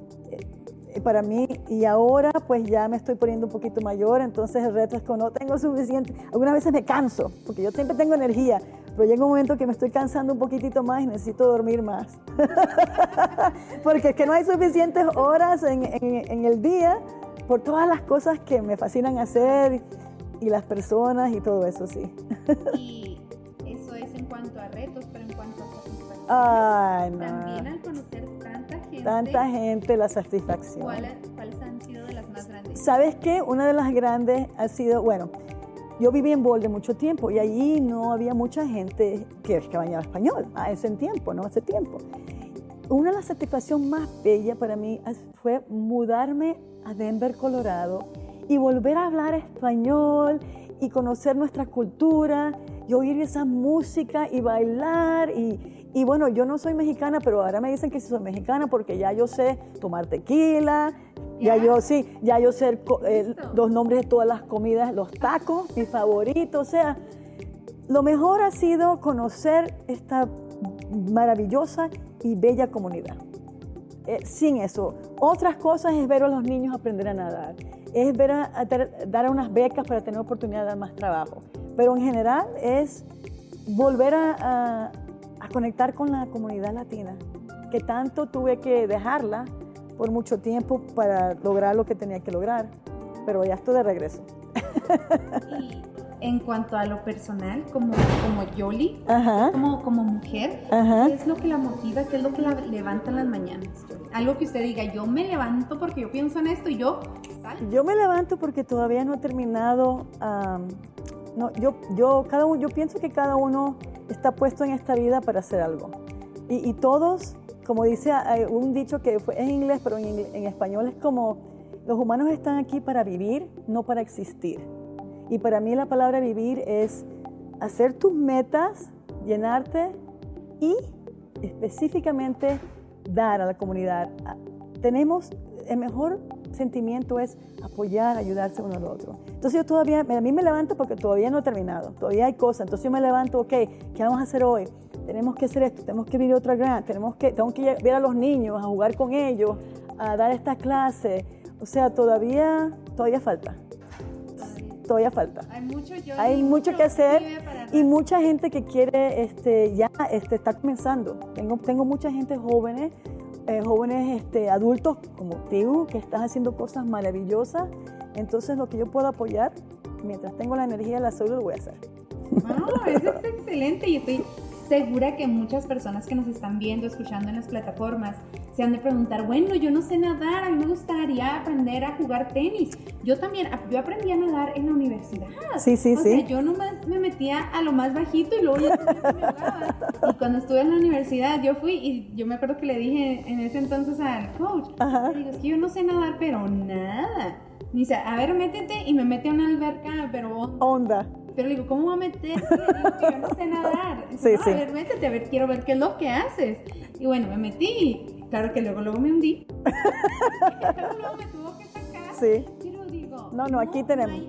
para 0.99 1.21
mí, 1.21 1.47
y 1.69 1.85
ahora 1.85 2.31
pues 2.47 2.63
ya 2.63 2.87
me 2.87 2.97
estoy 2.97 3.15
poniendo 3.15 3.47
un 3.47 3.51
poquito 3.51 3.79
mayor, 3.81 4.21
entonces 4.21 4.63
el 4.63 4.73
reto 4.73 4.97
es 4.97 5.03
que 5.03 5.15
no 5.15 5.31
tengo 5.31 5.57
suficiente, 5.57 6.13
algunas 6.33 6.53
veces 6.53 6.73
me 6.73 6.83
canso, 6.83 7.31
porque 7.45 7.61
yo 7.61 7.71
siempre 7.71 7.95
tengo 7.95 8.13
energía, 8.13 8.61
pero 8.97 9.07
llega 9.07 9.23
un 9.23 9.29
momento 9.29 9.57
que 9.57 9.65
me 9.65 9.71
estoy 9.71 9.89
cansando 9.89 10.33
un 10.33 10.39
poquitito 10.39 10.83
más 10.83 11.03
y 11.03 11.07
necesito 11.07 11.45
dormir 11.45 11.81
más, 11.81 12.07
porque 13.83 14.09
es 14.09 14.15
que 14.15 14.25
no 14.25 14.33
hay 14.33 14.43
suficientes 14.43 15.05
horas 15.15 15.63
en, 15.63 15.83
en, 15.83 16.45
el 16.45 16.61
día 16.61 16.99
por 17.47 17.61
todas 17.61 17.87
las 17.87 18.01
cosas 18.01 18.39
que 18.39 18.61
me 18.61 18.75
fascinan 18.75 19.17
hacer 19.17 19.81
y 20.41 20.49
las 20.49 20.63
personas 20.63 21.31
y 21.31 21.39
todo 21.39 21.65
eso, 21.65 21.87
sí. 21.87 22.13
cuanto 24.31 24.59
a 24.59 24.67
retos, 24.69 25.05
pero 25.11 25.25
en 25.25 25.33
cuanto 25.33 25.63
a 26.27 27.03
Ay, 27.03 27.11
no. 27.11 27.19
También 27.19 27.67
al 27.67 27.81
conocer 27.81 28.10
gente. 29.03 29.31
Tanta 29.31 29.47
gente, 29.49 29.97
la 29.97 30.09
satisfacción. 30.09 30.83
¿cuáles, 30.83 31.11
¿Cuáles 31.35 31.61
han 31.61 31.81
sido 31.81 32.05
de 32.05 32.13
las 32.13 32.29
más 32.29 32.47
grandes? 32.47 32.79
¿Sabes 32.79 33.15
qué? 33.15 33.41
Una 33.41 33.67
de 33.67 33.73
las 33.73 33.93
grandes 33.93 34.47
ha 34.57 34.67
sido, 34.67 35.01
bueno, 35.01 35.29
yo 35.99 36.11
viví 36.11 36.31
en 36.31 36.41
Bolde 36.41 36.67
mucho 36.67 36.95
tiempo 36.95 37.29
y 37.29 37.39
allí 37.39 37.79
no 37.79 38.11
había 38.11 38.33
mucha 38.33 38.67
gente 38.67 39.25
que, 39.43 39.59
que 39.59 39.77
hablaba 39.77 40.01
español 40.01 40.47
a 40.55 40.71
ese 40.71 40.89
tiempo, 40.91 41.33
¿no? 41.33 41.43
Hace 41.43 41.61
tiempo. 41.61 41.99
Una 42.89 43.11
de 43.11 43.17
las 43.17 43.25
satisfacciones 43.25 43.87
más 43.87 44.09
bellas 44.23 44.57
para 44.57 44.75
mí 44.75 44.99
fue 45.41 45.63
mudarme 45.69 46.57
a 46.85 46.93
Denver, 46.93 47.35
Colorado 47.35 47.99
y 48.49 48.57
volver 48.57 48.97
a 48.97 49.05
hablar 49.05 49.33
español 49.35 50.39
y 50.81 50.89
conocer 50.89 51.35
nuestra 51.35 51.65
cultura 51.67 52.51
y 52.87 52.93
oír 52.93 53.21
esa 53.21 53.45
música 53.45 54.27
y 54.29 54.41
bailar 54.41 55.29
y, 55.29 55.80
y 55.93 56.03
bueno, 56.03 56.27
yo 56.29 56.45
no 56.45 56.57
soy 56.57 56.73
mexicana, 56.73 57.19
pero 57.23 57.43
ahora 57.43 57.59
me 57.61 57.69
dicen 57.71 57.89
que 57.91 57.99
sí 57.99 58.07
soy 58.07 58.19
mexicana 58.21 58.67
porque 58.67 58.97
ya 58.97 59.11
yo 59.13 59.27
sé 59.27 59.57
tomar 59.79 60.05
tequila, 60.07 60.93
ya 61.39 61.55
Ya. 61.57 61.63
yo 61.63 61.81
sí, 61.81 62.17
ya 62.21 62.39
yo 62.39 62.51
sé 62.51 62.79
eh, 63.05 63.35
los 63.53 63.71
nombres 63.71 64.01
de 64.01 64.07
todas 64.07 64.27
las 64.27 64.41
comidas, 64.43 64.93
los 64.93 65.11
tacos, 65.11 65.75
mi 65.75 65.85
favorito, 65.85 66.59
o 66.61 66.65
sea, 66.65 66.97
lo 67.89 68.03
mejor 68.03 68.41
ha 68.41 68.51
sido 68.51 68.99
conocer 69.01 69.73
esta 69.87 70.27
maravillosa 71.11 71.89
y 72.23 72.35
bella 72.35 72.67
comunidad. 72.71 73.15
Eh, 74.07 74.25
sin 74.25 74.57
eso, 74.57 74.95
otras 75.19 75.55
cosas 75.57 75.93
es 75.93 76.07
ver 76.07 76.23
a 76.23 76.27
los 76.27 76.43
niños 76.43 76.73
aprender 76.73 77.07
a 77.07 77.13
nadar, 77.13 77.55
es 77.93 78.15
ver 78.17 78.31
a, 78.31 78.51
a 78.55 78.65
dar- 78.65 78.89
dar 79.07 79.29
unas 79.29 79.51
becas 79.53 79.85
para 79.87 80.01
tener 80.01 80.19
oportunidad 80.19 80.61
de 80.61 80.65
dar 80.67 80.77
más 80.77 80.95
trabajo, 80.95 81.41
pero 81.77 81.95
en 81.95 82.03
general 82.03 82.47
es 82.61 83.03
volver 83.67 84.15
a, 84.15 84.35
a- 84.39 84.91
a 85.41 85.49
conectar 85.49 85.93
con 85.93 86.11
la 86.11 86.27
comunidad 86.27 86.73
latina, 86.73 87.15
que 87.71 87.79
tanto 87.79 88.27
tuve 88.27 88.59
que 88.59 88.87
dejarla 88.87 89.45
por 89.97 90.11
mucho 90.11 90.39
tiempo 90.39 90.81
para 90.95 91.33
lograr 91.35 91.75
lo 91.75 91.85
que 91.85 91.95
tenía 91.95 92.19
que 92.19 92.31
lograr, 92.31 92.67
pero 93.25 93.43
ya 93.43 93.55
estoy 93.55 93.75
de 93.75 93.83
regreso. 93.83 94.23
Y 95.59 95.81
en 96.21 96.39
cuanto 96.39 96.77
a 96.77 96.85
lo 96.85 97.03
personal, 97.03 97.63
como, 97.73 97.93
como 97.93 98.43
Yoli, 98.55 99.03
Ajá, 99.07 99.51
como, 99.51 99.81
como 99.81 100.03
mujer, 100.03 100.67
Ajá. 100.71 101.07
¿qué 101.07 101.13
es 101.13 101.25
lo 101.25 101.35
que 101.35 101.47
la 101.47 101.57
motiva? 101.57 102.03
¿Qué 102.03 102.17
es 102.17 102.23
lo 102.23 102.31
que 102.31 102.41
la 102.43 102.53
levanta 102.53 103.09
en 103.09 103.15
las 103.15 103.25
mañanas? 103.25 103.69
Algo 104.13 104.37
que 104.37 104.45
usted 104.45 104.61
diga, 104.61 104.83
yo 104.83 105.07
me 105.07 105.27
levanto 105.27 105.79
porque 105.79 106.01
yo 106.01 106.11
pienso 106.11 106.39
en 106.39 106.47
esto 106.47 106.69
y 106.69 106.77
yo 106.77 106.99
salgo. 107.41 107.69
Yo 107.71 107.83
me 107.83 107.95
levanto 107.95 108.37
porque 108.37 108.63
todavía 108.63 109.03
no 109.03 109.15
he 109.15 109.17
terminado. 109.17 110.05
am, 110.19 110.67
no, 111.35 111.51
yo, 111.53 111.75
yo, 111.95 112.25
cada 112.29 112.45
uno, 112.45 112.59
yo 112.61 112.69
pienso 112.69 112.99
que 112.99 113.09
cada 113.09 113.35
uno 113.35 113.77
está 114.11 114.33
puesto 114.33 114.63
en 114.63 114.71
esta 114.71 114.95
vida 114.95 115.21
para 115.21 115.39
hacer 115.39 115.61
algo. 115.61 115.91
Y, 116.49 116.73
todos, 116.73 117.35
como 117.65 117.85
dice 117.85 118.11
un 118.49 118.73
dicho 118.73 119.01
que 119.01 119.19
fue 119.19 119.41
en 119.41 119.49
inglés, 119.49 119.79
pero 119.81 119.97
en, 119.97 120.19
en 120.33 120.45
español 120.45 120.89
es 120.89 120.95
como, 120.95 121.37
los 121.87 121.97
humanos 121.97 122.29
están 122.29 122.57
aquí 122.57 122.81
para 122.81 123.03
vivir, 123.05 123.49
no 123.67 123.83
para 123.83 124.01
existir. 124.01 124.59
Y 125.29 125.39
para 125.39 125.61
mí 125.61 125.75
la 125.75 125.85
palabra 125.85 126.19
vivir 126.19 126.61
es 126.67 127.05
hacer 127.61 127.93
tus 127.93 128.13
metas, 128.13 128.89
llenarte 129.25 129.93
y 130.59 130.75
específicamente 131.41 132.59
dar 133.09 133.41
a 133.41 133.45
la 133.45 133.57
comunidad. 133.57 134.09
Ah, 134.25 134.35
Tenemos, 134.81 135.31
el 135.67 135.77
mejor 135.77 136.19
sentimiento 136.53 137.19
es 137.19 137.37
apoyar, 137.63 138.17
ayudarse 138.17 138.61
uno 138.61 138.75
al 138.75 138.85
otro. 138.85 139.17
Entonces 139.27 139.53
yo 139.53 139.65
todavía, 139.65 140.01
a 140.01 140.21
mí 140.21 140.31
me 140.31 140.43
levanto 140.43 140.75
porque 140.75 140.95
todavía 140.95 141.29
no 141.29 141.39
he 141.39 141.41
terminado, 141.41 141.91
todavía 141.91 142.25
hay 142.25 142.33
cosas. 142.33 142.61
Entonces 142.61 142.85
yo 142.85 142.91
me 142.91 143.01
levanto, 143.01 143.39
ok, 143.39 143.49
¿qué 143.49 144.03
vamos 144.03 144.19
a 144.19 144.23
hacer 144.23 144.43
hoy? 144.43 144.67
Tenemos 145.05 145.35
que 145.35 145.45
hacer 145.45 145.63
esto, 145.63 145.81
tenemos 145.81 146.05
que 146.05 146.17
vivir 146.17 146.35
otra 146.35 146.55
grant, 146.55 146.85
tenemos 146.85 147.15
que, 147.15 147.31
tengo 147.31 147.53
que 147.53 147.75
ver 147.83 147.93
a 147.93 147.99
los 147.99 148.15
niños, 148.15 148.61
a 148.61 148.67
jugar 148.67 148.95
con 148.95 149.13
ellos, 149.13 149.57
a 149.97 150.15
dar 150.15 150.31
esta 150.31 150.55
clase. 150.55 151.25
O 151.59 151.65
sea, 151.65 151.91
todavía, 151.91 152.71
todavía 152.95 153.19
falta, 153.19 153.55
todavía 154.87 155.11
falta. 155.11 155.41
Hay 155.49 155.61
mucho, 155.61 155.95
Yoli, 155.95 156.19
Hay 156.19 156.43
mucho 156.43 156.75
que 156.75 156.83
hacer 156.83 157.23
y 157.71 157.83
mucha 157.83 158.19
gente 158.19 158.49
que 158.49 158.63
quiere, 158.63 159.23
este, 159.23 159.75
ya 159.75 159.91
este, 160.11 160.35
está 160.35 160.53
comenzando. 160.53 161.15
Tengo, 161.33 161.57
tengo 161.57 161.85
mucha 161.85 162.11
gente 162.11 162.37
jóvenes, 162.37 162.91
eh, 163.47 163.61
jóvenes 163.63 164.21
este, 164.21 164.49
adultos 164.49 164.97
como 165.17 165.35
tú, 165.49 165.87
que 165.89 165.97
están 165.97 166.23
haciendo 166.23 166.55
cosas 166.55 166.85
maravillosas. 166.85 167.69
Entonces, 168.15 168.57
lo 168.57 168.67
que 168.69 168.77
yo 168.77 168.85
puedo 168.87 169.07
apoyar, 169.07 169.51
mientras 170.03 170.35
tengo 170.37 170.55
la 170.55 170.63
energía 170.63 170.97
y 170.97 171.01
la 171.01 171.11
salud, 171.11 171.35
lo 171.35 171.41
voy 171.41 171.53
a 171.53 171.57
hacer. 171.57 171.75
No, 172.31 172.85
eso 172.85 173.13
es 173.13 173.25
excelente 173.25 173.89
y 173.89 173.97
estoy 173.97 174.23
segura 174.71 175.17
que 175.17 175.27
muchas 175.27 175.65
personas 175.65 176.07
que 176.07 176.15
nos 176.15 176.27
están 176.27 176.57
viendo, 176.57 176.87
escuchando 176.87 177.27
en 177.27 177.35
las 177.35 177.49
plataformas, 177.49 178.15
se 178.55 178.63
han 178.63 178.71
de 178.71 178.77
preguntar, 178.77 179.27
bueno, 179.27 179.53
yo 179.53 179.69
no 179.69 179.81
sé 179.81 179.97
nadar, 179.97 180.45
a 180.45 180.49
mí 180.49 180.59
me 180.59 180.65
gustaría 180.65 181.41
aprender 181.41 181.83
a 181.83 181.97
jugar 181.97 182.29
tenis. 182.29 182.77
Yo 183.03 183.19
también, 183.19 183.49
yo 183.69 183.79
aprendí 183.79 184.13
a 184.13 184.15
nadar 184.15 184.53
en 184.55 184.67
la 184.67 184.71
universidad. 184.71 185.27
Sí, 185.57 185.75
sí, 185.75 185.95
o 185.95 185.99
sí. 185.99 186.19
sea, 186.19 186.25
yo 186.25 186.41
nomás 186.41 186.87
me 186.87 186.99
metía 186.99 187.49
a 187.49 187.61
lo 187.63 187.73
más 187.73 187.93
bajito 187.93 188.33
y 188.39 188.43
luego 188.43 188.59
ya 188.61 188.77
me. 188.77 190.09
Y 190.09 190.13
cuando 190.13 190.37
estuve 190.37 190.61
en 190.61 190.69
la 190.69 190.77
universidad, 190.77 191.43
yo 191.43 191.55
fui 191.55 191.73
y 191.73 192.13
yo 192.15 192.25
me 192.25 192.35
acuerdo 192.35 192.55
que 192.55 192.65
le 192.65 192.79
dije 192.79 193.25
en 193.27 193.41
ese 193.41 193.57
entonces 193.57 193.99
al 193.99 194.31
coach, 194.37 194.69
Ajá. 194.79 195.11
le 195.11 195.17
digo, 195.17 195.29
es 195.31 195.37
que 195.37 195.49
yo 195.49 195.57
no 195.57 195.67
sé 195.67 195.83
nadar, 195.83 196.15
pero 196.17 196.47
nada. 196.47 197.35
Dice, 197.73 197.95
a 197.95 198.15
ver, 198.15 198.33
métete 198.33 198.83
y 198.85 198.93
me 198.93 199.03
mete 199.03 199.27
a 199.27 199.33
una 199.33 199.47
alberca, 199.47 200.09
pero 200.13 200.55
Onda. 200.59 201.07
Pero 201.35 201.47
le 201.47 201.55
digo, 201.55 201.67
¿cómo 201.67 201.87
va 201.87 201.93
a 201.93 201.97
meter? 201.97 202.21
Le 202.23 202.77
digo 202.77 202.97
que 202.99 203.11
yo 203.11 203.17
no 203.19 203.29
sé 203.35 203.45
nadar. 203.45 204.05
Sí, 204.17 204.29
no, 204.37 204.43
sí. 204.43 204.49
A 204.49 204.53
ver, 204.53 204.73
métete, 204.73 205.07
a 205.07 205.09
ver, 205.09 205.29
quiero 205.29 205.47
ver 205.47 205.63
qué 205.63 205.73
es 205.73 205.77
lo 205.77 205.97
que 205.97 206.09
haces. 206.09 206.59
Y 206.99 207.05
bueno, 207.05 207.27
me 207.27 207.37
metí. 207.37 208.05
Claro 208.29 208.53
que 208.53 208.61
luego, 208.61 208.81
luego 208.81 208.99
me 208.99 209.11
hundí. 209.11 209.45
luego, 210.99 211.17
me 211.17 211.25
tuvo 211.25 211.57
que 211.57 211.65
sacar. 211.65 212.13
Sí. 212.19 212.45
Pero 212.61 212.85
digo, 212.85 213.29
No, 213.33 213.47
no, 213.47 213.59
aquí 213.59 213.83
tenemos. 213.83 214.21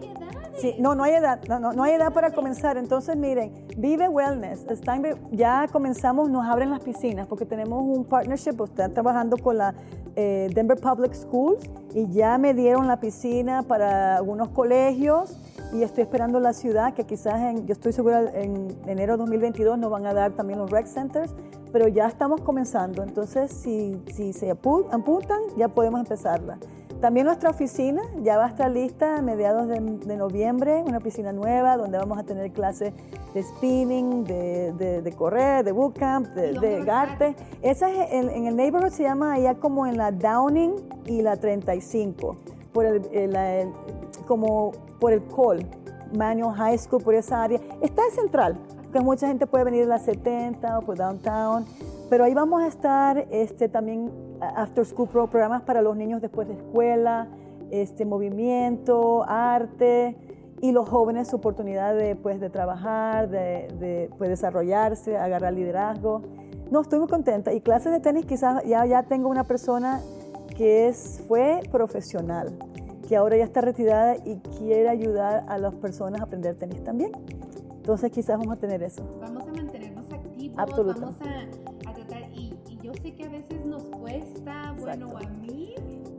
Sí, 0.58 0.74
no, 0.78 0.94
no 0.94 1.02
hay 1.04 1.14
edad, 1.14 1.40
no, 1.48 1.58
no, 1.58 1.72
no 1.72 1.82
hay 1.82 1.94
edad 1.94 2.12
para 2.12 2.30
comenzar. 2.32 2.76
Entonces, 2.76 3.16
miren, 3.16 3.52
Vive 3.76 4.08
Wellness, 4.08 4.64
están, 4.68 5.02
ya 5.30 5.66
comenzamos, 5.72 6.28
nos 6.30 6.46
abren 6.46 6.70
las 6.70 6.80
piscinas 6.80 7.26
porque 7.26 7.46
tenemos 7.46 7.82
un 7.82 8.04
partnership, 8.04 8.60
están 8.62 8.92
trabajando 8.92 9.36
con 9.38 9.58
la 9.58 9.74
eh, 10.14 10.50
Denver 10.54 10.78
Public 10.78 11.14
Schools 11.14 11.68
y 11.94 12.06
ya 12.12 12.36
me 12.38 12.52
dieron 12.52 12.86
la 12.86 13.00
piscina 13.00 13.62
para 13.62 14.16
algunos 14.16 14.50
colegios 14.50 15.36
y 15.72 15.82
estoy 15.82 16.02
esperando 16.02 16.38
la 16.38 16.52
ciudad 16.52 16.92
que 16.92 17.04
quizás, 17.04 17.40
en, 17.40 17.66
yo 17.66 17.72
estoy 17.72 17.92
segura, 17.94 18.20
en 18.34 18.68
enero 18.86 19.14
de 19.14 19.18
2022 19.20 19.78
nos 19.78 19.90
van 19.90 20.04
a 20.06 20.12
dar 20.12 20.32
también 20.32 20.58
los 20.58 20.70
rec 20.70 20.86
centers, 20.86 21.34
pero 21.72 21.88
ya 21.88 22.06
estamos 22.06 22.42
comenzando. 22.42 23.02
Entonces, 23.02 23.50
si, 23.50 23.98
si 24.14 24.34
se 24.34 24.54
apu- 24.54 24.86
apuntan, 24.92 25.38
ya 25.56 25.68
podemos 25.68 26.00
empezarla. 26.00 26.58
También 27.02 27.26
nuestra 27.26 27.50
oficina 27.50 28.00
ya 28.22 28.36
va 28.38 28.44
a 28.44 28.48
estar 28.48 28.70
lista 28.70 29.16
a 29.18 29.22
mediados 29.22 29.66
de, 29.66 29.80
de 29.80 30.16
noviembre, 30.16 30.84
una 30.86 31.00
piscina 31.00 31.32
nueva 31.32 31.76
donde 31.76 31.98
vamos 31.98 32.16
a 32.16 32.22
tener 32.22 32.52
clases 32.52 32.94
de 33.34 33.42
spinning, 33.42 34.22
de, 34.22 34.72
de- 34.74 35.02
de 35.02 35.12
correr, 35.12 35.64
de 35.64 35.72
bootcamp, 35.72 36.28
de, 36.28 36.50
¿Y 36.50 36.54
dónde 36.54 36.68
de 36.78 36.84
garte. 36.84 37.36
Esa 37.60 37.90
es 37.90 38.12
en, 38.12 38.30
en 38.30 38.46
el 38.46 38.54
neighborhood 38.54 38.92
se 38.92 39.02
llama 39.02 39.32
allá 39.34 39.56
como 39.56 39.84
en 39.86 39.96
la 39.98 40.12
Downing 40.12 40.74
y 41.06 41.22
la 41.22 41.36
35, 41.36 42.36
por 42.72 42.86
el, 42.86 43.02
el- 43.12 43.34
el- 43.34 43.68
como 44.28 44.70
por 45.00 45.12
el 45.12 45.24
Col, 45.24 45.66
Manual 46.16 46.54
High 46.54 46.78
School, 46.78 47.02
por 47.02 47.14
esa 47.16 47.42
área. 47.42 47.60
Está 47.80 48.02
en 48.06 48.14
central, 48.14 48.56
porque 48.84 49.00
mucha 49.00 49.26
gente 49.26 49.48
puede 49.48 49.64
venir 49.64 49.80
de 49.80 49.88
la 49.88 49.98
70 49.98 50.78
o 50.78 50.82
por 50.82 50.96
downtown. 50.96 51.64
Pero 52.08 52.24
ahí 52.24 52.34
vamos 52.34 52.62
a 52.62 52.68
estar 52.68 53.26
este, 53.32 53.68
también 53.68 54.12
after 54.57 54.85
school 54.85 55.09
pro- 55.09 55.28
programas 55.28 55.62
para 55.62 55.83
los 55.83 55.96
niños 55.96 56.20
después 56.20 56.48
de 56.48 56.55
escuela, 56.55 57.28
este, 57.70 58.05
movimiento, 58.05 59.24
arte 59.28 60.16
y 60.61 60.72
los 60.72 60.88
jóvenes 60.88 61.28
su 61.28 61.37
oportunidad 61.37 61.94
de, 61.96 62.16
pues, 62.16 62.40
de 62.40 62.50
trabajar, 62.50 63.28
de, 63.28 63.68
de, 63.78 64.11
pues, 64.18 64.31
desarrollarse, 64.31 65.16
agarrar 65.16 65.52
liderazgo. 65.52 66.22
No, 66.70 66.81
estoy 66.81 66.98
muy 66.98 67.09
contenta. 67.09 67.52
Y 67.52 67.61
clases 67.61 67.92
de 67.92 68.00
tenis 68.00 68.26
quizás 68.26 68.62
ya, 68.64 68.85
ya 68.87 69.02
tengo 69.02 69.28
una 69.28 69.44
persona 69.44 70.00
que 70.57 70.88
es, 70.88 71.22
fue 71.26 71.61
profesional, 71.70 72.52
que 73.09 73.16
ahora 73.16 73.37
ya 73.37 73.44
está 73.44 73.61
retirada 73.61 74.16
y 74.16 74.37
quiere 74.59 74.88
ayudar 74.88 75.44
a 75.48 75.59
las 75.59 75.74
personas 75.74 76.20
a 76.20 76.24
aprender 76.24 76.55
tenis 76.57 76.83
también. 76.85 77.12
Entonces 77.76 78.11
quizás 78.12 78.38
vamos 78.38 78.57
a 78.57 78.61
tener 78.61 78.83
eso. 78.83 79.02
Vamos 79.20 79.42
a 79.48 79.52
mantenernos 79.52 80.12
activos, 80.12 80.57
vamos 80.57 81.16
a, 81.20 81.90
a 81.90 81.94
tratar, 81.94 82.22
y, 82.33 82.55
y 82.68 82.76
yo 82.81 82.92
sé 82.94 83.12
que 83.12 83.24
a 83.24 83.28
veces 83.28 83.66
nos 83.66 83.83
cuesta, 84.20 84.75
bueno, 84.79 85.07
Exacto. 85.09 85.27
a 85.27 85.31
mí 85.40 85.75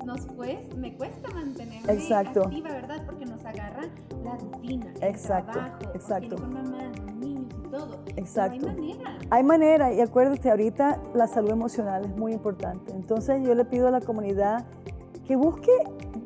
nos 0.05 0.25
cuesta, 0.25 0.75
me 0.75 0.93
cuesta 0.95 1.29
mantenerme 1.33 1.93
Exacto. 1.93 2.43
activa, 2.43 2.69
¿verdad? 2.69 3.01
Porque 3.05 3.25
nos 3.25 3.45
agarra 3.45 3.83
la 4.23 4.35
rutina, 4.35 4.93
el 4.95 5.03
Exacto, 5.03 5.51
trabajo, 5.51 5.77
exacto. 5.93 6.35
con 6.35 6.53
mamá, 6.53 6.83
los 7.05 7.15
niños 7.15 7.53
y 7.57 7.69
todo. 7.69 7.99
Exacto. 8.15 8.57
Pero 8.59 8.71
hay 8.71 8.75
manera. 8.75 9.17
Hay 9.29 9.43
manera, 9.43 9.93
y 9.93 10.01
acuérdate, 10.01 10.49
ahorita 10.49 10.99
la 11.13 11.27
salud 11.27 11.51
emocional 11.51 12.05
es 12.05 12.15
muy 12.17 12.33
importante. 12.33 12.91
Entonces 12.91 13.41
yo 13.45 13.55
le 13.55 13.65
pido 13.65 13.87
a 13.87 13.91
la 13.91 14.01
comunidad 14.01 14.65
que 15.25 15.35
busque, 15.35 15.71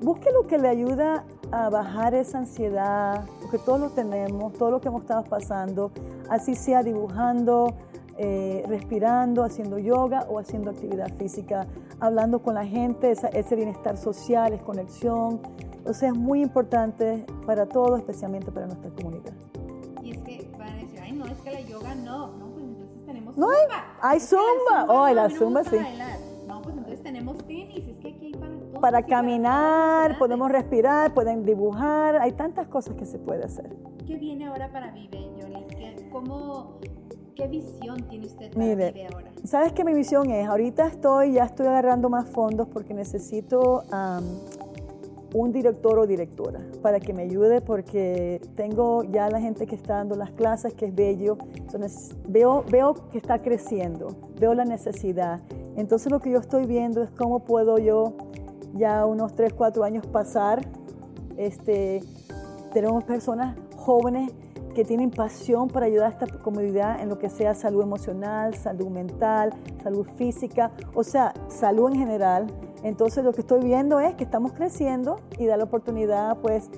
busque 0.01 0.31
lo 0.31 0.47
que 0.47 0.57
le 0.57 0.67
ayuda 0.69 1.23
a 1.51 1.69
bajar 1.69 2.13
esa 2.13 2.39
ansiedad, 2.39 3.25
porque 3.41 3.57
todos 3.59 3.79
lo 3.79 3.89
tenemos, 3.91 4.53
todo 4.53 4.71
lo 4.71 4.81
que 4.81 4.87
hemos 4.87 5.01
estado 5.03 5.23
pasando, 5.23 5.91
así 6.29 6.55
sea 6.55 6.83
dibujando, 6.83 7.73
eh, 8.17 8.63
respirando, 8.67 9.43
haciendo 9.43 9.77
yoga 9.77 10.25
o 10.29 10.39
haciendo 10.39 10.71
actividad 10.71 11.13
física, 11.17 11.67
hablando 11.99 12.41
con 12.41 12.55
la 12.55 12.65
gente, 12.65 13.11
ese 13.11 13.55
bienestar 13.55 13.97
social, 13.97 14.53
es 14.53 14.63
conexión. 14.63 15.39
O 15.85 15.93
sea, 15.93 16.09
es 16.09 16.15
muy 16.15 16.41
importante 16.41 17.25
para 17.45 17.67
todos, 17.67 17.99
especialmente 17.99 18.51
para 18.51 18.65
nuestra 18.65 18.89
comunidad. 18.91 19.33
Y 20.01 20.11
es 20.11 20.17
que 20.23 20.49
van 20.57 20.69
a 20.69 20.75
decir, 20.75 20.99
ay, 21.01 21.13
no, 21.13 21.25
es 21.27 21.37
que 21.39 21.51
la 21.51 21.61
yoga 21.61 21.95
no, 21.95 22.27
no, 22.37 22.47
pues 22.47 22.65
entonces 22.65 23.05
tenemos 23.05 23.35
zumba. 23.35 23.47
No 23.47 23.53
hay, 23.53 23.67
hay 24.01 24.19
zumba, 24.19 24.85
oh, 24.89 25.13
la 25.13 25.29
zumba, 25.29 25.63
sí. 25.63 25.77
No, 26.47 26.61
pues 26.61 26.75
entonces 26.75 27.03
tenemos 27.03 27.37
tenis, 27.45 27.87
es 27.87 27.97
que 27.99 28.09
aquí 28.09 28.25
hay 28.25 28.33
para 28.33 28.51
todos. 28.51 28.79
Para 28.79 29.03
caminar, 29.03 30.17
podemos 30.17 30.51
respirar, 30.51 31.13
pueden 31.13 31.45
dibujar, 31.45 32.17
hay 32.17 32.31
tantas 32.31 32.67
cosas 32.67 32.95
que 32.95 33.05
se 33.05 33.19
puede 33.19 33.43
hacer. 33.43 33.75
¿Qué 34.05 34.15
viene 34.15 34.47
ahora 34.47 34.71
para 34.71 34.91
Vive, 34.91 35.29
Yoli? 35.39 35.65
¿Cómo, 36.11 36.79
¿Qué 37.37 37.47
visión 37.47 38.01
tiene 38.09 38.25
usted 38.25 38.51
para 38.51 38.65
Vive 38.65 39.07
ahora? 39.13 39.31
¿Sabes 39.43 39.71
qué 39.73 39.83
mi 39.83 39.93
visión 39.93 40.31
es? 40.31 40.47
Ahorita 40.47 40.87
estoy, 40.87 41.33
ya 41.33 41.43
estoy 41.43 41.67
agarrando 41.67 42.09
más 42.09 42.27
fondos 42.29 42.67
porque 42.67 42.95
necesito 42.95 43.83
un 45.35 45.51
director 45.51 45.99
o 45.99 46.07
directora 46.07 46.59
para 46.81 46.99
que 46.99 47.13
me 47.13 47.21
ayude 47.21 47.61
porque 47.61 48.41
tengo 48.55 49.03
ya 49.03 49.29
la 49.29 49.39
gente 49.39 49.67
que 49.67 49.75
está 49.75 49.97
dando 49.97 50.15
las 50.15 50.31
clases, 50.31 50.73
que 50.73 50.87
es 50.87 50.95
bello. 50.95 51.37
Entonces, 51.53 52.15
veo, 52.27 52.65
veo 52.71 52.95
que 53.11 53.19
está 53.19 53.37
creciendo, 53.37 54.15
veo 54.39 54.55
la 54.55 54.65
necesidad. 54.65 55.39
Entonces 55.75 56.11
lo 56.11 56.19
que 56.19 56.31
yo 56.31 56.39
estoy 56.39 56.65
viendo 56.65 57.03
es 57.03 57.11
cómo 57.11 57.45
puedo 57.45 57.77
yo 57.77 58.13
ya 58.73 59.05
unos 59.05 59.35
3, 59.35 59.53
4 59.53 59.83
años 59.83 60.07
pasar. 60.07 60.67
Este, 61.37 62.01
tenemos 62.73 63.03
personas 63.03 63.55
jóvenes 63.75 64.31
que 64.77 64.85
tienen 64.85 65.09
pasión 65.09 65.69
para 65.69 65.87
ayudar 65.87 66.05
a 66.05 66.09
esta 66.09 66.27
comunidad 66.27 67.01
en 67.01 67.09
lo 67.09 67.17
que 67.17 67.31
sea 67.31 67.55
salud 67.55 67.81
emocional, 67.81 68.53
salud 68.53 68.89
mental, 68.89 69.51
salud 69.81 70.05
física, 70.17 70.71
o 70.93 71.03
sea, 71.03 71.33
salud 71.47 71.89
en 71.89 71.97
general. 71.97 72.45
Entonces 72.83 73.23
lo 73.23 73.33
que 73.33 73.41
estoy 73.41 73.61
viendo 73.63 73.99
es 73.99 74.13
que 74.13 74.23
estamos 74.23 74.53
creciendo 74.53 75.19
y 75.39 75.47
da 75.47 75.57
la 75.57 75.63
oportunidad 75.63 76.37
pues 76.43 76.69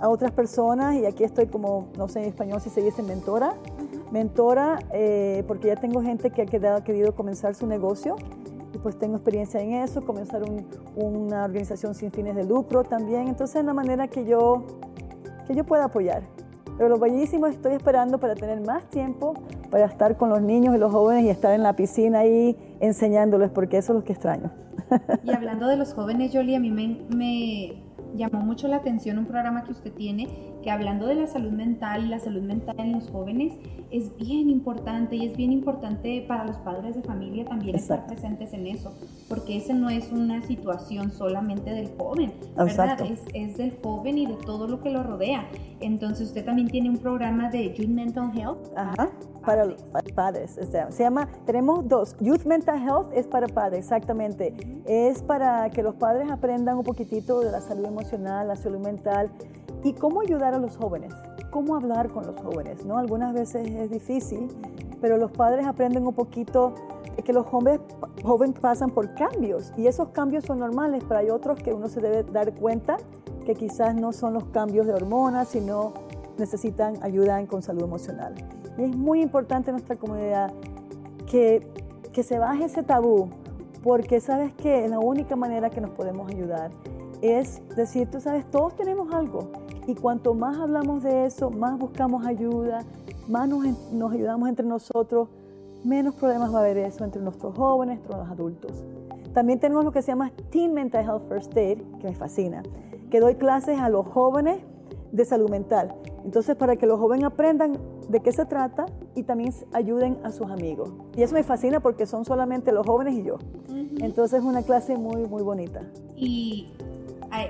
a 0.00 0.08
otras 0.08 0.32
personas 0.32 0.94
y 0.94 1.04
aquí 1.04 1.22
estoy 1.22 1.48
como, 1.48 1.88
no 1.98 2.08
sé 2.08 2.20
en 2.20 2.28
español 2.30 2.62
si 2.62 2.70
se 2.70 2.80
dice 2.80 3.02
mentora, 3.02 3.56
mentora 4.10 4.78
eh, 4.94 5.44
porque 5.46 5.68
ya 5.68 5.76
tengo 5.76 6.00
gente 6.00 6.30
que 6.30 6.40
ha 6.40 6.82
querido 6.82 7.14
comenzar 7.14 7.54
su 7.54 7.66
negocio 7.66 8.16
y 8.72 8.78
pues 8.78 8.98
tengo 8.98 9.16
experiencia 9.16 9.60
en 9.60 9.74
eso, 9.74 10.00
comenzar 10.00 10.40
una 10.96 11.44
organización 11.44 11.94
sin 11.94 12.10
fines 12.10 12.36
de 12.36 12.44
lucro 12.44 12.84
también, 12.84 13.28
entonces 13.28 13.56
es 13.56 13.62
una 13.62 13.74
manera 13.74 14.08
que 14.08 14.24
yo, 14.24 14.64
que 15.46 15.54
yo 15.54 15.64
pueda 15.64 15.84
apoyar. 15.84 16.22
Pero 16.76 16.88
lo 16.88 16.98
bellísimo 16.98 17.46
estoy 17.46 17.74
esperando 17.74 18.18
para 18.18 18.34
tener 18.34 18.60
más 18.60 18.84
tiempo 18.90 19.34
para 19.70 19.86
estar 19.86 20.16
con 20.16 20.30
los 20.30 20.40
niños 20.40 20.74
y 20.76 20.78
los 20.78 20.92
jóvenes 20.92 21.24
y 21.24 21.30
estar 21.30 21.52
en 21.52 21.64
la 21.64 21.74
piscina 21.74 22.20
ahí 22.20 22.56
enseñándoles, 22.78 23.50
porque 23.50 23.78
eso 23.78 23.92
es 23.92 23.98
lo 23.98 24.04
que 24.04 24.12
extraño. 24.12 24.52
Y 25.24 25.32
hablando 25.32 25.66
de 25.66 25.76
los 25.76 25.94
jóvenes, 25.94 26.30
Jolie, 26.32 26.56
a 26.56 26.60
mí 26.60 26.70
me, 26.70 27.82
llamó 28.14 28.40
mucho 28.40 28.68
la 28.68 28.76
atención 28.76 29.18
un 29.18 29.26
programa 29.26 29.64
que 29.64 29.72
usted 29.72 29.92
tiene, 29.92 30.28
que 30.62 30.70
hablando 30.70 31.06
de 31.06 31.16
la 31.16 31.26
salud 31.26 31.50
mental 31.50 32.04
y 32.04 32.08
la 32.08 32.20
salud 32.20 32.42
mental 32.42 32.76
en 32.78 32.92
los 32.92 33.10
jóvenes, 33.10 33.54
es 33.90 34.16
bien 34.16 34.48
importante 34.48 35.16
y 35.16 35.26
es 35.26 35.36
bien 35.36 35.50
importante 35.50 36.24
para 36.28 36.44
los 36.44 36.56
padres 36.58 36.94
de 36.94 37.02
familia 37.02 37.44
también 37.44 37.74
estar 37.74 38.06
presentes 38.06 38.52
en 38.52 38.68
eso, 38.68 38.92
porque 39.28 39.56
ese 39.56 39.74
no 39.74 39.90
es 39.90 40.12
una 40.12 40.42
situación 40.42 41.10
solamente 41.10 41.70
del 41.70 41.90
joven, 41.98 42.32
¿verdad? 42.56 43.00
Es, 43.00 43.22
es, 43.34 43.56
del 43.56 43.76
joven 43.82 44.18
y 44.18 44.26
de 44.26 44.36
todo 44.36 44.68
lo 44.68 44.80
que 44.80 44.90
lo 44.90 45.02
rodea. 45.02 45.48
Entonces 45.84 46.28
usted 46.28 46.44
también 46.44 46.68
tiene 46.68 46.90
un 46.90 46.98
programa 46.98 47.50
de 47.50 47.74
Youth 47.74 47.88
Mental 47.88 48.30
Health. 48.36 48.72
Ajá 48.76 49.10
para, 49.44 49.66
padres. 50.14 50.58
se 50.90 51.02
llama, 51.02 51.28
tenemos 51.46 51.86
dos. 51.88 52.16
Youth 52.20 52.44
Mental 52.44 52.80
Health 52.82 53.08
es 53.14 53.26
para 53.26 53.46
padres, 53.46 53.80
exactamente. 53.80 54.54
Es 54.86 55.22
para 55.22 55.70
que 55.70 55.82
los 55.82 55.94
padres 55.94 56.30
aprendan 56.30 56.78
un 56.78 56.84
poquitito 56.84 57.40
de 57.40 57.50
la 57.50 57.60
salud 57.60 57.84
emocional, 57.84 58.48
la 58.48 58.56
salud 58.56 58.78
mental 58.78 59.30
y 59.82 59.92
cómo 59.92 60.22
ayudar 60.22 60.54
a 60.54 60.58
los 60.58 60.76
jóvenes, 60.76 61.12
cómo 61.50 61.76
hablar 61.76 62.08
con 62.08 62.26
los 62.26 62.36
jóvenes, 62.40 62.84
¿no? 62.84 62.98
Algunas 62.98 63.34
veces 63.34 63.68
es 63.68 63.90
difícil, 63.90 64.48
pero 65.00 65.18
los 65.18 65.30
padres 65.32 65.66
aprenden 65.66 66.06
un 66.06 66.14
poquito 66.14 66.74
que 67.24 67.32
los 67.32 67.46
jóvenes, 67.46 67.80
jóvenes 68.24 68.58
pasan 68.58 68.90
por 68.90 69.14
cambios 69.14 69.72
y 69.76 69.86
esos 69.86 70.08
cambios 70.08 70.44
son 70.44 70.58
normales, 70.58 71.04
pero 71.06 71.20
hay 71.20 71.30
otros 71.30 71.58
que 71.58 71.72
uno 71.72 71.88
se 71.88 72.00
debe 72.00 72.24
dar 72.24 72.52
cuenta 72.54 72.96
que 73.44 73.54
quizás 73.54 73.94
no 73.94 74.12
son 74.12 74.34
los 74.34 74.44
cambios 74.44 74.86
de 74.86 74.94
hormonas, 74.94 75.48
sino 75.48 75.92
necesitan 76.38 77.02
ayuda 77.02 77.44
con 77.46 77.62
salud 77.62 77.84
emocional. 77.84 78.34
Y 78.76 78.82
es 78.82 78.96
muy 78.96 79.22
importante 79.22 79.70
en 79.70 79.76
nuestra 79.76 79.96
comunidad 79.96 80.52
que, 81.30 81.66
que 82.12 82.22
se 82.22 82.38
baje 82.38 82.64
ese 82.64 82.82
tabú, 82.82 83.28
porque 83.82 84.20
sabes 84.20 84.52
que 84.54 84.88
la 84.88 84.98
única 84.98 85.36
manera 85.36 85.70
que 85.70 85.80
nos 85.80 85.90
podemos 85.90 86.30
ayudar 86.30 86.70
es 87.22 87.62
decir, 87.74 88.10
tú 88.10 88.20
sabes, 88.20 88.44
todos 88.50 88.76
tenemos 88.76 89.12
algo. 89.14 89.50
Y 89.86 89.94
cuanto 89.94 90.34
más 90.34 90.58
hablamos 90.58 91.02
de 91.02 91.26
eso, 91.26 91.50
más 91.50 91.78
buscamos 91.78 92.26
ayuda, 92.26 92.84
más 93.28 93.48
nos, 93.48 93.64
nos 93.92 94.12
ayudamos 94.12 94.48
entre 94.48 94.66
nosotros, 94.66 95.28
menos 95.84 96.14
problemas 96.14 96.52
va 96.52 96.58
a 96.58 96.60
haber 96.60 96.78
eso 96.78 97.04
entre 97.04 97.22
nuestros 97.22 97.56
jóvenes, 97.56 97.98
entre 97.98 98.16
los 98.16 98.28
adultos. 98.28 98.84
También 99.32 99.58
tenemos 99.58 99.84
lo 99.84 99.92
que 99.92 100.02
se 100.02 100.08
llama 100.08 100.32
Teen 100.50 100.72
Mental 100.74 101.04
Health 101.04 101.28
First 101.28 101.56
Aid, 101.56 101.78
que 101.98 102.08
me 102.08 102.14
fascina, 102.14 102.62
que 103.14 103.20
doy 103.20 103.36
clases 103.36 103.78
a 103.78 103.88
los 103.88 104.08
jóvenes 104.08 104.58
de 105.12 105.24
salud 105.24 105.48
mental. 105.48 105.94
Entonces, 106.24 106.56
para 106.56 106.74
que 106.74 106.84
los 106.84 106.98
jóvenes 106.98 107.26
aprendan 107.26 107.78
de 108.08 108.18
qué 108.18 108.32
se 108.32 108.44
trata 108.44 108.86
y 109.14 109.22
también 109.22 109.54
ayuden 109.72 110.18
a 110.24 110.32
sus 110.32 110.50
amigos. 110.50 110.92
Y 111.16 111.22
eso 111.22 111.34
me 111.34 111.44
fascina 111.44 111.78
porque 111.78 112.06
son 112.06 112.24
solamente 112.24 112.72
los 112.72 112.84
jóvenes 112.84 113.14
y 113.14 113.22
yo. 113.22 113.38
Entonces, 114.00 114.40
es 114.40 114.44
una 114.44 114.64
clase 114.64 114.96
muy, 114.96 115.28
muy 115.28 115.44
bonita. 115.44 115.82
Y 116.16 116.72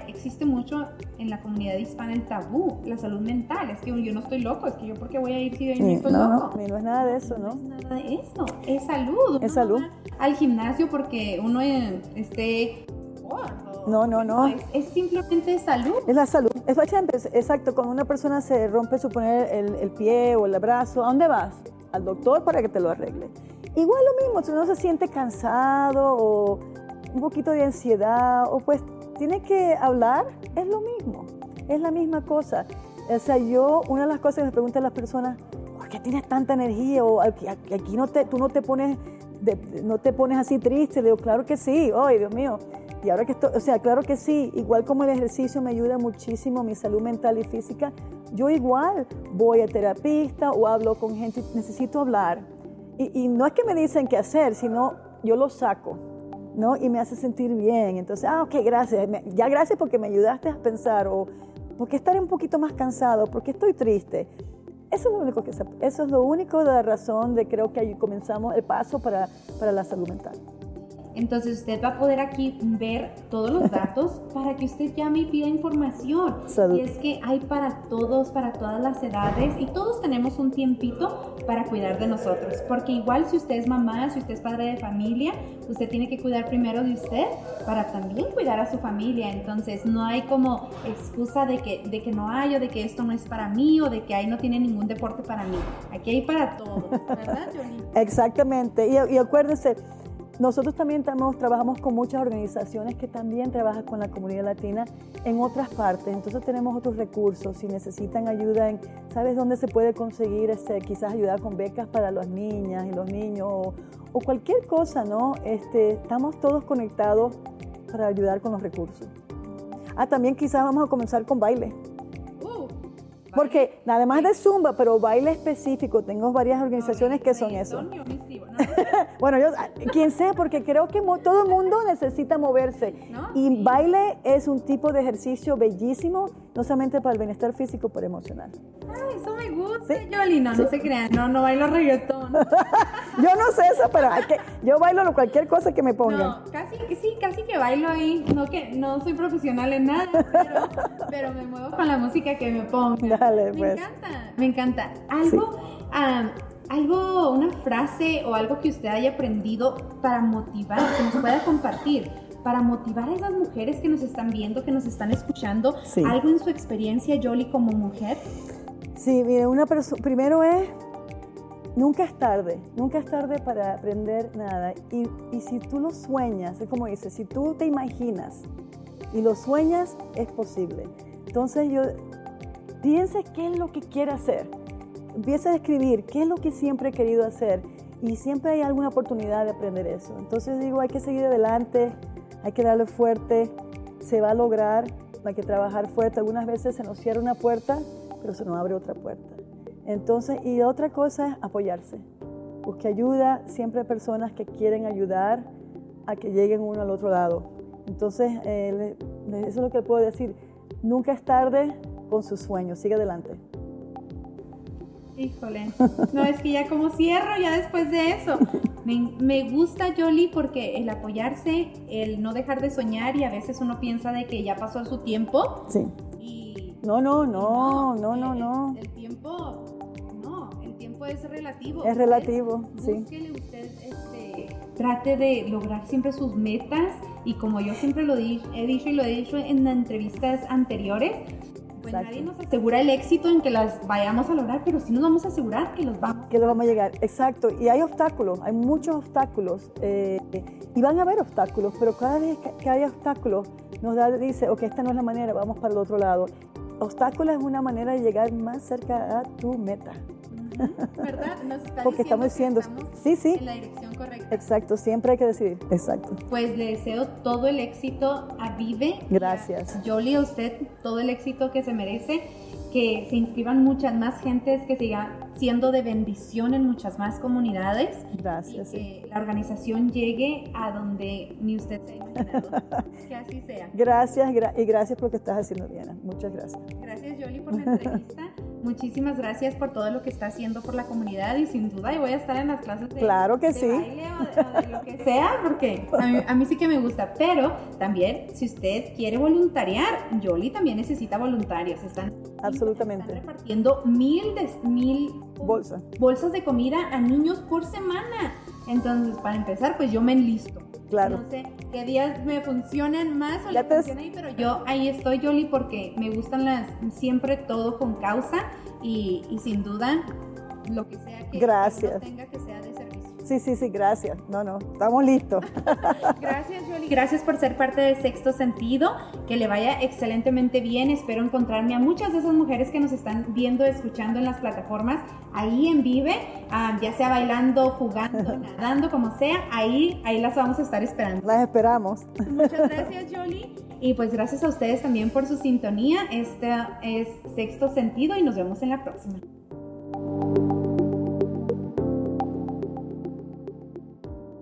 existe 0.07 0.45
mucho 0.45 0.85
en 1.17 1.31
la 1.31 1.41
comunidad 1.41 1.79
hispana 1.79 2.13
el 2.13 2.27
tabú, 2.27 2.83
la 2.85 2.99
salud 2.99 3.21
mental. 3.21 3.71
Es 3.71 3.81
que 3.81 4.03
yo 4.03 4.13
no 4.13 4.21
estoy 4.21 4.41
loco, 4.41 4.67
es 4.67 4.75
que 4.75 4.89
yo 4.89 4.95
porque 4.97 5.19
voy 5.19 5.33
a 5.33 5.39
ir 5.39 5.57
si 5.57 5.75
yo 5.75 5.83
no 5.83 5.91
estoy 5.91 6.13
no, 6.13 6.29
loco. 6.29 6.59
No, 6.59 6.69
no 6.69 6.77
es 6.77 6.85
nada 6.85 7.07
de 7.07 7.17
eso, 7.17 7.39
¿no? 7.39 7.55
No 7.55 7.75
es 7.75 7.85
nada 7.85 7.97
de 7.97 8.15
eso, 8.17 8.45
es 8.67 8.85
salud. 8.85 9.43
Es 9.43 9.55
salud. 9.55 9.83
Al 10.19 10.35
gimnasio 10.35 10.91
porque 10.91 11.41
uno 11.43 11.63
esté 11.63 12.85
no, 13.87 14.07
no, 14.07 14.25
no. 14.25 14.47
Es, 14.73 14.87
simplemente 14.87 15.59
salud. 15.59 15.97
Es 16.07 16.17
la 16.17 16.27
salud. 16.27 16.51
Es 16.67 17.27
exacto. 17.33 17.75
Cuando 17.75 17.93
una 17.93 18.05
persona 18.05 18.41
se 18.41 18.67
rompe, 18.69 18.99
suponer, 18.99 19.53
el, 19.53 19.75
el 19.77 19.91
pie 19.91 20.37
o 20.37 20.47
el 20.47 20.59
brazo, 20.59 21.05
¿a 21.05 21.09
dónde 21.09 21.29
vas? 21.29 21.55
Al 21.93 22.05
doctor 22.05 22.45
para 22.45 22.63
que 22.63 22.69
te 22.69 22.81
lo 22.81 22.91
arregle. 22.91 23.29
Igual 23.77 24.03
lo 24.05 24.27
mismo, 24.27 24.43
si 24.43 24.53
uno 24.53 24.67
se 24.67 24.77
siente 24.77 25.09
cansado 25.09 26.17
o 26.17 26.59
un 27.13 27.21
poquito 27.21 27.51
de 27.51 27.65
ansiedad, 27.65 28.45
o 28.51 28.59
pues 28.59 28.83
tiene 29.19 29.43
que 29.43 29.75
hablar, 29.75 30.27
es 30.57 30.67
lo 30.67 30.81
mismo. 30.81 31.27
Es 31.69 31.81
la 31.81 31.91
misma 31.91 32.23
cosa. 32.23 32.67
O 33.09 33.19
sea, 33.19 33.37
yo, 33.37 33.83
una 33.89 34.03
de 34.03 34.09
las 34.09 34.21
cosas 34.21 34.37
que 34.37 34.45
me 34.45 34.53
preguntan 34.53 34.83
las 34.83 34.93
personas, 34.93 35.37
¿por 35.77 35.89
qué 35.89 36.01
tienes 36.01 36.27
tanta 36.27 36.55
energía? 36.55 37.05
O 37.05 37.21
aquí, 37.21 37.47
aquí 37.47 37.97
no 37.97 38.07
te, 38.07 38.25
tú 38.25 38.39
no 38.39 38.49
te 38.49 38.63
pones, 38.63 38.97
no 39.83 39.99
te 39.99 40.13
pones 40.13 40.39
así 40.39 40.59
triste. 40.59 41.03
Le 41.03 41.11
digo, 41.11 41.19
claro 41.19 41.45
que 41.45 41.57
sí. 41.57 41.93
Ay, 41.95 42.19
Dios 42.19 42.33
mío 42.33 42.59
y 43.05 43.11
ahora 43.11 43.27
que 43.27 43.33
estoy, 43.33 43.51
o 43.55 43.61
sea, 43.61 43.79
claro 43.81 44.03
que 44.03 44.17
sí, 44.17 44.51
igual 44.55 44.85
como 44.85 45.05
el 45.05 45.11
ejercicio 45.11 45.61
me 45.61 45.71
ayuda 45.71 45.99
muchísimo 45.99 46.65
mi 46.65 46.75
salud 46.75 47.03
mental 47.03 47.39
y 47.39 47.45
física, 47.45 47.93
yo 48.33 48.49
igual 48.49 49.07
voy 49.33 49.61
a 49.61 49.67
terapista 49.67 50.51
o 50.51 50.67
hablo 50.67 50.95
con 50.95 51.15
gente, 51.15 51.43
necesito 51.55 52.01
hablar. 52.01 52.41
Y, 52.97 53.27
no 53.27 53.45
es 53.45 53.53
que 53.53 53.65
me 53.65 53.75
dicen 53.75 54.07
qué 54.07 54.17
hacer, 54.17 54.55
sino 54.55 54.95
yo 55.25 55.35
lo 55.35 55.49
saco, 55.49 55.99
¿no? 56.55 56.77
Y 56.77 56.89
me 56.89 57.01
hace 57.01 57.17
sentir 57.17 57.53
bien. 57.53 57.97
Entonces, 57.97 58.25
ah, 58.31 58.45
ok, 58.45 58.55
gracias. 58.65 59.09
Ya 59.35 59.49
gracias 59.49 59.77
porque 59.77 59.99
me 59.99 60.07
ayudaste 60.07 60.49
a 60.49 60.57
pensar, 60.63 61.09
o 61.09 61.27
porque 61.77 61.97
estaré 61.97 62.21
un 62.21 62.29
poquito 62.29 62.59
más 62.61 62.73
cansado, 62.75 63.27
porque 63.27 63.51
estoy 63.51 63.75
triste. 63.75 64.29
Eso 64.93 65.09
es 65.09 65.15
lo 65.15 65.23
único 65.23 65.43
que 65.43 65.51
eso 65.51 66.05
es 66.05 66.11
lo 66.11 66.23
único 66.23 66.63
de 66.63 66.83
razón 66.83 67.35
de 67.35 67.49
creo 67.49 67.73
que 67.73 67.81
ahí 67.81 67.95
comenzamos 67.97 68.55
el 68.55 68.63
paso 68.63 69.01
para, 69.01 69.29
para 69.59 69.73
la 69.73 69.83
salud 69.83 70.09
mental. 70.09 70.35
Entonces 71.15 71.59
usted 71.59 71.83
va 71.83 71.89
a 71.89 71.99
poder 71.99 72.21
aquí 72.21 72.59
ver 72.61 73.15
todos 73.31 73.51
los 73.51 73.71
datos 73.71 74.21
para 74.35 74.57
que 74.57 74.67
usted 74.67 74.95
llame 74.95 75.21
y 75.21 75.25
pida 75.27 75.47
información. 75.47 76.35
Y 76.75 76.81
es 76.81 76.99
que 76.99 77.21
hay 77.23 77.41
para 77.41 77.83
todos, 77.89 78.31
para 78.31 78.53
todas 78.53 78.81
las 78.83 79.03
edades 79.03 79.55
y 79.59 79.67
todos 79.67 80.01
tenemos 80.01 80.39
un 80.39 80.51
tiempito 80.51 81.37
para 81.47 81.65
cuidar 81.65 81.99
de 81.99 82.07
nosotros. 82.07 82.55
Porque 82.69 82.93
igual 82.93 83.27
si 83.27 83.37
usted 83.37 83.57
es 83.57 83.67
mamá, 83.67 84.11
si 84.11 84.19
usted 84.19 84.35
es 84.35 84.41
padre 84.41 84.67
de 84.67 84.77
familia, 84.77 85.33
usted 85.69 85.89
tiene 85.89 86.09
que 86.09 86.21
cuidar 86.21 86.47
primero 86.47 86.83
de 86.83 86.95
usted 86.95 87.25
para 87.67 87.87
también 87.91 88.27
cuidar 88.33 88.61
a 88.61 88.71
su 88.71 88.79
familia. 88.79 89.31
Entonces 89.31 89.85
no 89.87 90.05
hay 90.05 90.23
como 90.23 90.69
excusa 90.87 91.47
de 91.47 91.59
que, 91.59 91.83
de 91.89 92.03
que 92.03 92.13
no 92.13 92.29
hay 92.29 92.57
o 92.57 92.61
de 92.61 92.69
que 92.69 92.85
esto 92.85 93.03
no 93.03 93.13
es 93.13 93.23
para 93.23 93.49
mí 93.49 93.81
o 93.81 93.91
de 93.91 94.05
que 94.05 94.15
ahí 94.15 94.27
no 94.27 94.39
tiene 94.39 94.59
ningún 94.59 94.87
deporte 94.87 95.23
para 95.23 95.45
mí. 95.45 95.57
Aquí 95.93 96.11
hay 96.11 96.23
para 96.23 96.57
todos, 96.57 96.91
¿verdad, 96.91 97.49
Exactamente. 97.95 98.87
Y, 98.89 99.15
y 99.15 99.19
acuérdense, 99.19 99.77
nosotros 100.39 100.75
también 100.75 101.01
estamos, 101.01 101.39
trabajamos 101.39 101.81
con 101.81 101.95
muchas 101.95 102.21
organizaciones 102.21 102.97
que 102.97 103.07
también 103.07 103.51
trabajan 103.53 103.85
con 103.85 104.01
la 104.01 104.09
comunidad 104.09 104.45
latina 104.45 104.85
en 105.25 105.41
otras 105.41 105.69
partes. 105.69 106.09
Entonces 106.09 106.45
tenemos 106.45 106.77
otros 106.77 106.97
recursos. 106.97 107.57
Si 107.57 107.67
necesitan 107.67 108.29
ayuda, 108.29 108.71
en, 108.71 108.81
¿sabes 109.13 109.37
dónde 109.37 109.57
se 109.57 109.69
puede 109.69 109.95
conseguir 109.95 110.51
este, 110.51 110.81
quizás 110.81 111.13
ayudar 111.13 111.41
con 111.41 111.57
becas 111.57 111.87
para 111.87 112.11
las 112.11 112.29
niñas 112.29 112.87
y 112.87 112.93
los 112.93 113.07
niños 113.07 113.49
o, 113.49 113.75
o 114.13 114.21
cualquier 114.21 114.67
cosa, 114.67 115.05
¿no? 115.05 115.35
Este, 115.45 115.93
estamos 115.93 116.41
todos 116.41 116.65
conectados 116.65 117.39
para 117.91 118.09
ayudar 118.09 118.41
con 118.41 118.53
los 118.53 118.63
recursos. 118.63 119.07
Ah, 119.97 120.09
también 120.09 120.35
quizás 120.35 120.65
vamos 120.65 120.87
a 120.87 120.91
comenzar 120.91 121.25
con 121.25 121.39
baile. 121.39 121.73
Porque 123.35 123.81
además 123.87 124.23
de 124.23 124.35
zumba, 124.35 124.77
pero 124.77 125.01
baile 125.01 125.33
específico, 125.33 126.03
tengo 126.03 126.33
varias 126.33 126.63
organizaciones 126.63 127.21
que 127.21 127.35
son 127.35 127.51
eso. 127.51 127.83
Bueno, 129.19 129.39
yo, 129.39 129.47
quien 129.93 130.11
sea, 130.11 130.33
porque 130.35 130.63
creo 130.63 130.89
que 130.89 131.01
todo 131.23 131.45
el 131.45 131.49
mundo 131.49 131.77
necesita 131.87 132.39
moverse. 132.39 132.95
y 133.35 133.63
baile 133.63 134.19
es 134.25 134.49
un 134.49 134.61
tipo 134.61 134.93
de 134.93 135.01
ejercicio 135.01 135.57
bellísimo, 135.57 136.31
no 136.55 136.65
solamente 136.65 137.01
para 137.01 137.13
el 137.13 137.19
bienestar 137.19 137.53
físico, 137.55 137.89
pero 137.89 138.07
emocional. 138.07 138.51
Ay, 138.89 139.17
eso 139.21 139.35
me 139.35 139.51
gusta, 139.51 139.95
¿Sí? 139.95 140.09
no, 140.41 140.55
no 140.55 140.69
se 140.69 140.81
crean, 140.81 141.11
no, 141.13 141.29
no 141.29 141.43
bailo 141.43 141.67
reggaetón. 141.67 142.33
yo 143.19 143.35
no 143.35 143.53
sé 143.55 143.63
eso, 143.73 143.89
pero 143.93 144.09
que, 144.29 144.37
yo 144.63 144.79
bailo 144.79 145.05
cualquier 145.13 145.47
cosa 145.47 145.73
que 145.73 145.83
me 145.83 145.95
pongan. 145.95 146.19
No, 146.19 146.45
casi 146.51 146.77
que 146.79 146.97
sí, 146.97 147.17
casi 147.21 147.43
que 147.43 147.59
bailo 147.59 147.89
ahí. 147.89 148.25
No 148.35 148.47
que 148.47 148.71
no 148.73 149.01
soy 149.01 149.15
profesional 149.15 149.73
en 149.73 149.87
nada, 149.87 150.09
pero, 150.13 150.69
pero 151.11 151.33
me 151.33 151.47
muevo 151.47 151.71
con 151.77 151.87
la 151.87 151.99
música 151.99 152.37
que 152.37 152.51
me 152.51 152.63
pongan. 152.63 153.09
Dale, 153.09 153.53
me 153.53 153.59
pues. 153.59 153.73
encanta, 153.79 154.33
me 154.37 154.47
encanta. 154.47 154.93
Algo, 155.09 155.59
algo, 156.69 157.31
una 157.31 157.51
frase 157.59 158.25
o 158.25 158.35
algo 158.35 158.61
que 158.61 158.71
usted 158.71 158.89
haya 158.89 159.11
aprendido 159.11 159.77
para 160.01 160.21
motivar, 160.21 160.81
que 160.97 161.03
nos 161.05 161.17
pueda 161.17 161.45
compartir 161.45 162.11
para 162.43 162.61
motivar 162.61 163.09
a 163.09 163.15
esas 163.15 163.33
mujeres 163.33 163.81
que 163.81 163.89
nos 163.89 164.03
están 164.03 164.31
viendo, 164.31 164.65
que 164.65 164.71
nos 164.71 164.87
están 164.87 165.11
escuchando, 165.11 165.77
algo 166.07 166.29
en 166.29 166.39
su 166.39 166.51
experiencia, 166.51 167.19
Jolie, 167.23 167.51
como 167.51 167.73
mujer? 167.73 168.19
Sí, 168.97 169.23
mire, 169.25 169.47
una 169.47 169.65
primero 169.67 170.45
es, 170.45 170.69
nunca 171.75 172.05
es 172.05 172.19
tarde, 172.19 172.61
nunca 172.77 172.99
es 172.99 173.07
tarde 173.07 173.39
para 173.39 173.75
aprender 173.75 174.37
nada. 174.37 174.75
Y, 174.93 175.09
y 175.33 175.41
si 175.41 175.59
tú 175.59 175.81
lo 175.81 175.91
sueñas, 175.91 176.61
es 176.61 176.69
como 176.69 176.87
dice, 176.87 177.09
si 177.09 177.25
tú 177.25 177.55
te 177.55 177.65
imaginas 177.65 178.43
y 179.15 179.23
lo 179.23 179.35
sueñas, 179.35 179.97
es 180.15 180.29
posible. 180.29 180.85
Entonces 181.27 181.71
yo, 181.71 181.83
piense 182.83 183.25
qué 183.35 183.47
es 183.47 183.59
lo 183.59 183.73
que 183.73 183.81
quiere 183.81 184.13
hacer. 184.13 184.47
Empieza 185.15 185.53
a 185.53 185.55
escribir 185.57 186.05
qué 186.05 186.23
es 186.23 186.29
lo 186.29 186.37
que 186.37 186.51
siempre 186.51 186.89
he 186.89 186.93
querido 186.93 187.25
hacer 187.25 187.63
y 188.03 188.17
siempre 188.17 188.53
hay 188.53 188.63
alguna 188.63 188.89
oportunidad 188.89 189.45
de 189.45 189.53
aprender 189.53 189.87
eso. 189.87 190.15
Entonces 190.19 190.59
digo, 190.61 190.81
hay 190.81 190.89
que 190.89 191.01
seguir 191.01 191.25
adelante, 191.25 191.93
hay 192.43 192.53
que 192.53 192.63
darle 192.63 192.87
fuerte, 192.87 193.51
se 194.01 194.21
va 194.21 194.31
a 194.31 194.35
lograr, 194.35 194.87
hay 195.25 195.35
que 195.35 195.43
trabajar 195.43 195.89
fuerte. 195.89 196.21
Algunas 196.21 196.47
veces 196.47 196.75
se 196.75 196.83
nos 196.83 196.99
cierra 196.99 197.21
una 197.21 197.35
puerta, 197.35 197.79
pero 198.21 198.35
se 198.35 198.45
nos 198.45 198.59
abre 198.59 198.75
otra 198.75 198.95
puerta. 198.95 199.35
Entonces, 199.87 200.39
y 200.45 200.63
otra 200.63 200.91
cosa 200.91 201.29
es 201.29 201.37
apoyarse. 201.43 201.99
Busque 202.63 202.89
ayuda, 202.89 203.43
siempre 203.47 203.81
hay 203.81 203.87
personas 203.87 204.33
que 204.33 204.47
quieren 204.47 204.87
ayudar 204.87 205.45
a 206.07 206.17
que 206.17 206.31
lleguen 206.31 206.61
uno 206.61 206.83
al 206.83 206.91
otro 206.91 207.11
lado. 207.11 207.45
Entonces, 207.87 208.33
eh, 208.45 208.97
eso 209.31 209.47
es 209.47 209.57
lo 209.57 209.71
que 209.71 209.83
puedo 209.83 210.05
decir. 210.05 210.35
Nunca 210.83 211.13
es 211.13 211.23
tarde 211.23 211.75
con 212.11 212.23
sus 212.23 212.41
sueños, 212.41 212.79
sigue 212.79 212.95
adelante. 212.95 213.31
Híjole, 215.17 215.71
no 216.13 216.25
es 216.25 216.41
que 216.41 216.53
ya 216.53 216.69
como 216.69 216.91
cierro 216.91 217.37
ya 217.41 217.57
después 217.57 217.91
de 217.91 218.13
eso. 218.13 218.39
Me, 218.85 219.51
gusta 219.51 219.95
Jolie 219.97 220.29
porque 220.29 220.77
el 220.77 220.89
apoyarse, 220.91 221.69
el 221.89 222.21
no 222.21 222.35
dejar 222.35 222.61
de 222.61 222.71
soñar 222.71 223.17
y 223.17 223.25
a 223.25 223.31
veces 223.31 223.59
uno 223.61 223.81
piensa 223.81 224.13
de 224.13 224.27
que 224.27 224.43
ya 224.43 224.57
pasó 224.57 224.85
su 224.85 224.99
tiempo. 224.99 225.65
Sí. 225.69 225.87
Y 226.21 226.75
no, 226.83 227.01
no, 227.01 227.25
no, 227.25 227.95
no, 227.95 228.17
no, 228.17 228.35
no. 228.35 228.77
El, 228.79 228.91
tiempo, 228.91 229.65
no, 230.23 230.51
el 230.63 230.75
tiempo 230.75 231.07
es 231.07 231.23
relativo. 231.31 231.85
Es 231.85 231.97
relativo, 231.97 232.69
sí. 232.85 232.93
usted, 233.33 233.71
este, 233.83 234.57
trate 234.77 235.17
de 235.17 235.49
lograr 235.49 235.87
siempre 235.87 236.13
sus 236.13 236.35
metas 236.35 236.95
y 237.25 237.35
como 237.35 237.61
yo 237.61 237.73
siempre 237.75 238.03
lo 238.03 238.17
he 238.17 238.67
dicho 238.67 238.89
y 238.89 238.93
lo 238.93 239.03
he 239.03 239.09
dicho 239.09 239.39
en 239.39 239.67
entrevistas 239.67 240.41
anteriores, 240.51 241.13
pues 241.85 241.93
nadie 241.93 242.23
nos 242.23 242.41
asegura 242.41 242.81
el 242.81 242.89
éxito 242.89 243.29
en 243.29 243.43
que 243.43 243.51
las 243.51 243.87
vayamos 243.87 244.31
a 244.31 244.35
lograr, 244.35 244.63
pero 244.65 244.81
sí 244.81 244.91
nos 244.91 245.03
vamos 245.03 245.25
a 245.27 245.29
asegurar 245.29 245.75
que 245.75 245.83
los 245.83 246.01
vamos. 246.01 246.29
Que 246.29 246.39
los 246.39 246.47
vamos 246.47 246.65
a 246.65 246.67
llegar, 246.67 246.93
exacto. 247.03 247.51
Y 247.61 247.69
hay 247.69 247.83
obstáculos, 247.83 248.41
hay 248.43 248.55
muchos 248.55 248.97
obstáculos. 248.97 249.71
Eh, 249.83 250.19
y 250.75 250.81
van 250.81 250.99
a 250.99 251.03
haber 251.03 251.21
obstáculos, 251.21 251.75
pero 251.79 251.95
cada 251.97 252.19
vez 252.19 252.39
que 252.59 252.71
hay 252.71 252.85
obstáculos, 252.85 253.49
nos 253.83 253.97
da, 253.97 254.11
dice, 254.11 254.49
ok, 254.49 254.63
esta 254.63 254.83
no 254.83 254.91
es 254.91 254.97
la 254.97 255.03
manera, 255.03 255.35
vamos 255.35 255.59
para 255.59 255.75
el 255.75 255.79
otro 255.79 255.99
lado. 255.99 256.27
Obstáculos 256.79 257.37
es 257.37 257.43
una 257.43 257.61
manera 257.61 257.93
de 257.93 258.01
llegar 258.01 258.33
más 258.33 258.63
cerca 258.63 259.21
a 259.21 259.23
tu 259.23 259.59
meta. 259.59 259.93
¿Verdad? 260.97 261.43
Nos 261.45 261.65
está 261.65 261.83
Porque 261.83 262.03
estamos 262.03 262.27
diciendo, 262.27 262.61
sí, 263.03 263.17
sí. 263.17 263.37
En 263.39 263.47
la 263.47 263.55
dirección 263.55 263.95
correcta. 263.95 264.35
Exacto, 264.35 264.77
siempre 264.77 265.13
hay 265.13 265.19
que 265.19 265.27
decidir. 265.27 265.59
Exacto. 265.71 266.17
Pues 266.29 266.57
le 266.57 266.67
deseo 266.73 267.07
todo 267.07 267.47
el 267.47 267.61
éxito 267.61 268.29
a 268.39 268.57
Vive. 268.57 268.99
Gracias. 269.11 269.83
Yo 269.83 270.01
le 270.01 270.17
a 270.17 270.21
usted 270.21 270.69
todo 270.83 271.01
el 271.01 271.11
éxito 271.11 271.51
que 271.51 271.63
se 271.63 271.73
merece 271.73 272.23
que 272.75 273.07
se 273.09 273.15
inscriban 273.15 273.63
muchas 273.63 273.95
más 273.95 274.21
gentes, 274.21 274.61
que 274.67 274.77
siga 274.77 275.17
siendo 275.37 275.71
de 275.71 275.83
bendición 275.83 276.55
en 276.55 276.67
muchas 276.67 276.99
más 276.99 277.21
comunidades. 277.21 278.05
Gracias. 278.15 278.75
Y 278.75 278.77
que 278.77 279.07
la 279.11 279.21
organización 279.21 279.93
llegue 279.93 280.51
a 280.55 280.73
donde 280.73 281.37
ni 281.41 281.55
usted 281.55 281.81
se 281.87 281.93
ha 281.93 281.97
imaginado. 281.97 282.51
que 283.09 283.15
así 283.15 283.41
sea. 283.43 283.71
Gracias 283.73 284.29
y 284.57 284.65
gracias 284.65 284.99
por 284.99 285.05
lo 285.05 285.11
que 285.13 285.19
estás 285.19 285.39
haciendo, 285.39 285.69
Diana. 285.69 285.97
Muchas 286.03 286.33
gracias. 286.33 286.61
Gracias, 286.83 287.17
Jolie, 287.21 287.41
por 287.43 287.55
la 287.55 287.63
entrevista. 287.63 288.23
Muchísimas 288.65 289.19
gracias 289.19 289.55
por 289.55 289.73
todo 289.73 289.91
lo 289.91 290.03
que 290.03 290.09
está 290.09 290.27
haciendo 290.27 290.63
por 290.63 290.75
la 290.75 290.85
comunidad 290.85 291.37
y 291.37 291.47
sin 291.47 291.69
duda 291.69 291.99
voy 291.99 292.13
a 292.13 292.17
estar 292.17 292.37
en 292.37 292.49
las 292.49 292.63
clases 292.63 292.89
de, 292.89 293.01
claro 293.01 293.39
que 293.39 293.53
sí. 293.53 293.69
baile 293.69 294.05
o 294.19 294.61
de, 294.63 294.69
lo 294.69 294.81
que 294.81 295.05
sea 295.05 295.39
porque 295.43 295.87
a 295.93 296.07
mí, 296.07 296.19
a 296.27 296.35
mí, 296.35 296.47
sí 296.47 296.57
que 296.57 296.67
me 296.67 296.79
gusta. 296.79 297.13
Pero 297.19 297.53
también 297.79 298.29
si 298.35 298.47
usted 298.47 298.95
quiere 298.97 299.19
voluntariar, 299.19 300.09
Jolie 300.23 300.51
también 300.51 300.79
necesita 300.79 301.19
voluntarios. 301.19 301.83
Están 301.85 302.13
Absolutamente. 302.43 303.05
Están 303.05 303.21
repartiendo 303.21 303.83
mil, 303.85 304.35
de, 304.35 304.51
mil 304.69 305.11
bolsas. 305.39 305.83
bolsas 305.99 306.33
de 306.33 306.43
comida 306.43 306.89
a 306.91 307.01
niños 307.01 307.39
por 307.49 307.65
semana. 307.65 308.35
Entonces, 308.67 309.17
para 309.19 309.37
empezar, 309.37 309.77
pues 309.77 309.93
yo 309.93 310.01
me 310.01 310.13
enlisto. 310.13 310.64
Claro. 310.95 311.19
No 311.19 311.31
sé 311.31 311.43
qué 311.73 311.85
días 311.85 312.25
me 312.25 312.41
funcionan 312.41 313.19
más 313.19 313.45
o 313.45 313.51
le 313.51 313.65
funcionan 313.65 313.99
ahí, 313.99 314.13
pero 314.15 314.29
yo 314.31 314.63
ahí 314.67 314.89
estoy, 314.89 315.19
Yoli, 315.19 315.47
porque 315.47 315.93
me 315.97 316.11
gustan 316.11 316.45
las 316.45 316.69
siempre 316.93 317.37
todo 317.37 317.79
con 317.79 317.95
causa 317.95 318.45
y, 318.81 319.25
y 319.29 319.39
sin 319.39 319.65
duda 319.65 320.05
lo 320.71 320.89
que 320.89 320.97
sea 320.99 321.31
que, 321.31 321.39
Gracias. 321.39 322.01
tenga 322.01 322.27
que 322.27 322.39
sea 322.39 322.61
de. 322.61 322.84
Sí, 323.25 323.41
sí, 323.41 323.57
sí, 323.57 323.71
gracias. 323.71 324.19
No, 324.29 324.45
no, 324.45 324.59
estamos 324.59 325.03
listos. 325.03 325.43
gracias, 326.21 326.63
Jolie. 326.69 326.89
Gracias 326.91 327.23
por 327.23 327.39
ser 327.39 327.57
parte 327.57 327.81
de 327.81 327.97
Sexto 327.97 328.33
Sentido. 328.33 328.93
Que 329.27 329.39
le 329.39 329.47
vaya 329.47 329.81
excelentemente 329.81 330.61
bien. 330.61 330.91
Espero 330.91 331.25
encontrarme 331.25 331.75
a 331.75 331.79
muchas 331.79 332.13
de 332.13 332.19
esas 332.19 332.35
mujeres 332.35 332.71
que 332.71 332.81
nos 332.81 332.93
están 332.93 333.25
viendo, 333.29 333.65
escuchando 333.65 334.19
en 334.19 334.27
las 334.27 334.39
plataformas, 334.41 335.01
ahí 335.33 335.69
en 335.69 335.83
Vive, 335.83 336.15
ah, 336.51 336.79
ya 336.83 336.93
sea 336.93 337.09
bailando, 337.09 337.71
jugando, 337.71 338.37
nadando, 338.59 338.91
como 338.91 339.17
sea. 339.17 339.45
Ahí, 339.51 340.03
ahí 340.05 340.21
las 340.21 340.35
vamos 340.35 340.59
a 340.59 340.63
estar 340.63 340.83
esperando. 340.83 341.27
Las 341.27 341.41
esperamos. 341.41 342.07
Muchas 342.29 342.69
gracias, 342.69 343.07
Jolie. 343.11 343.55
Y 343.81 343.95
pues 343.95 344.13
gracias 344.13 344.45
a 344.45 344.49
ustedes 344.49 344.83
también 344.83 345.09
por 345.09 345.27
su 345.27 345.39
sintonía. 345.39 346.03
Este 346.11 346.55
es 346.83 347.09
Sexto 347.35 347.73
Sentido 347.73 348.19
y 348.19 348.23
nos 348.23 348.37
vemos 348.37 348.63
en 348.63 348.69
la 348.69 348.85
próxima. 348.85 349.17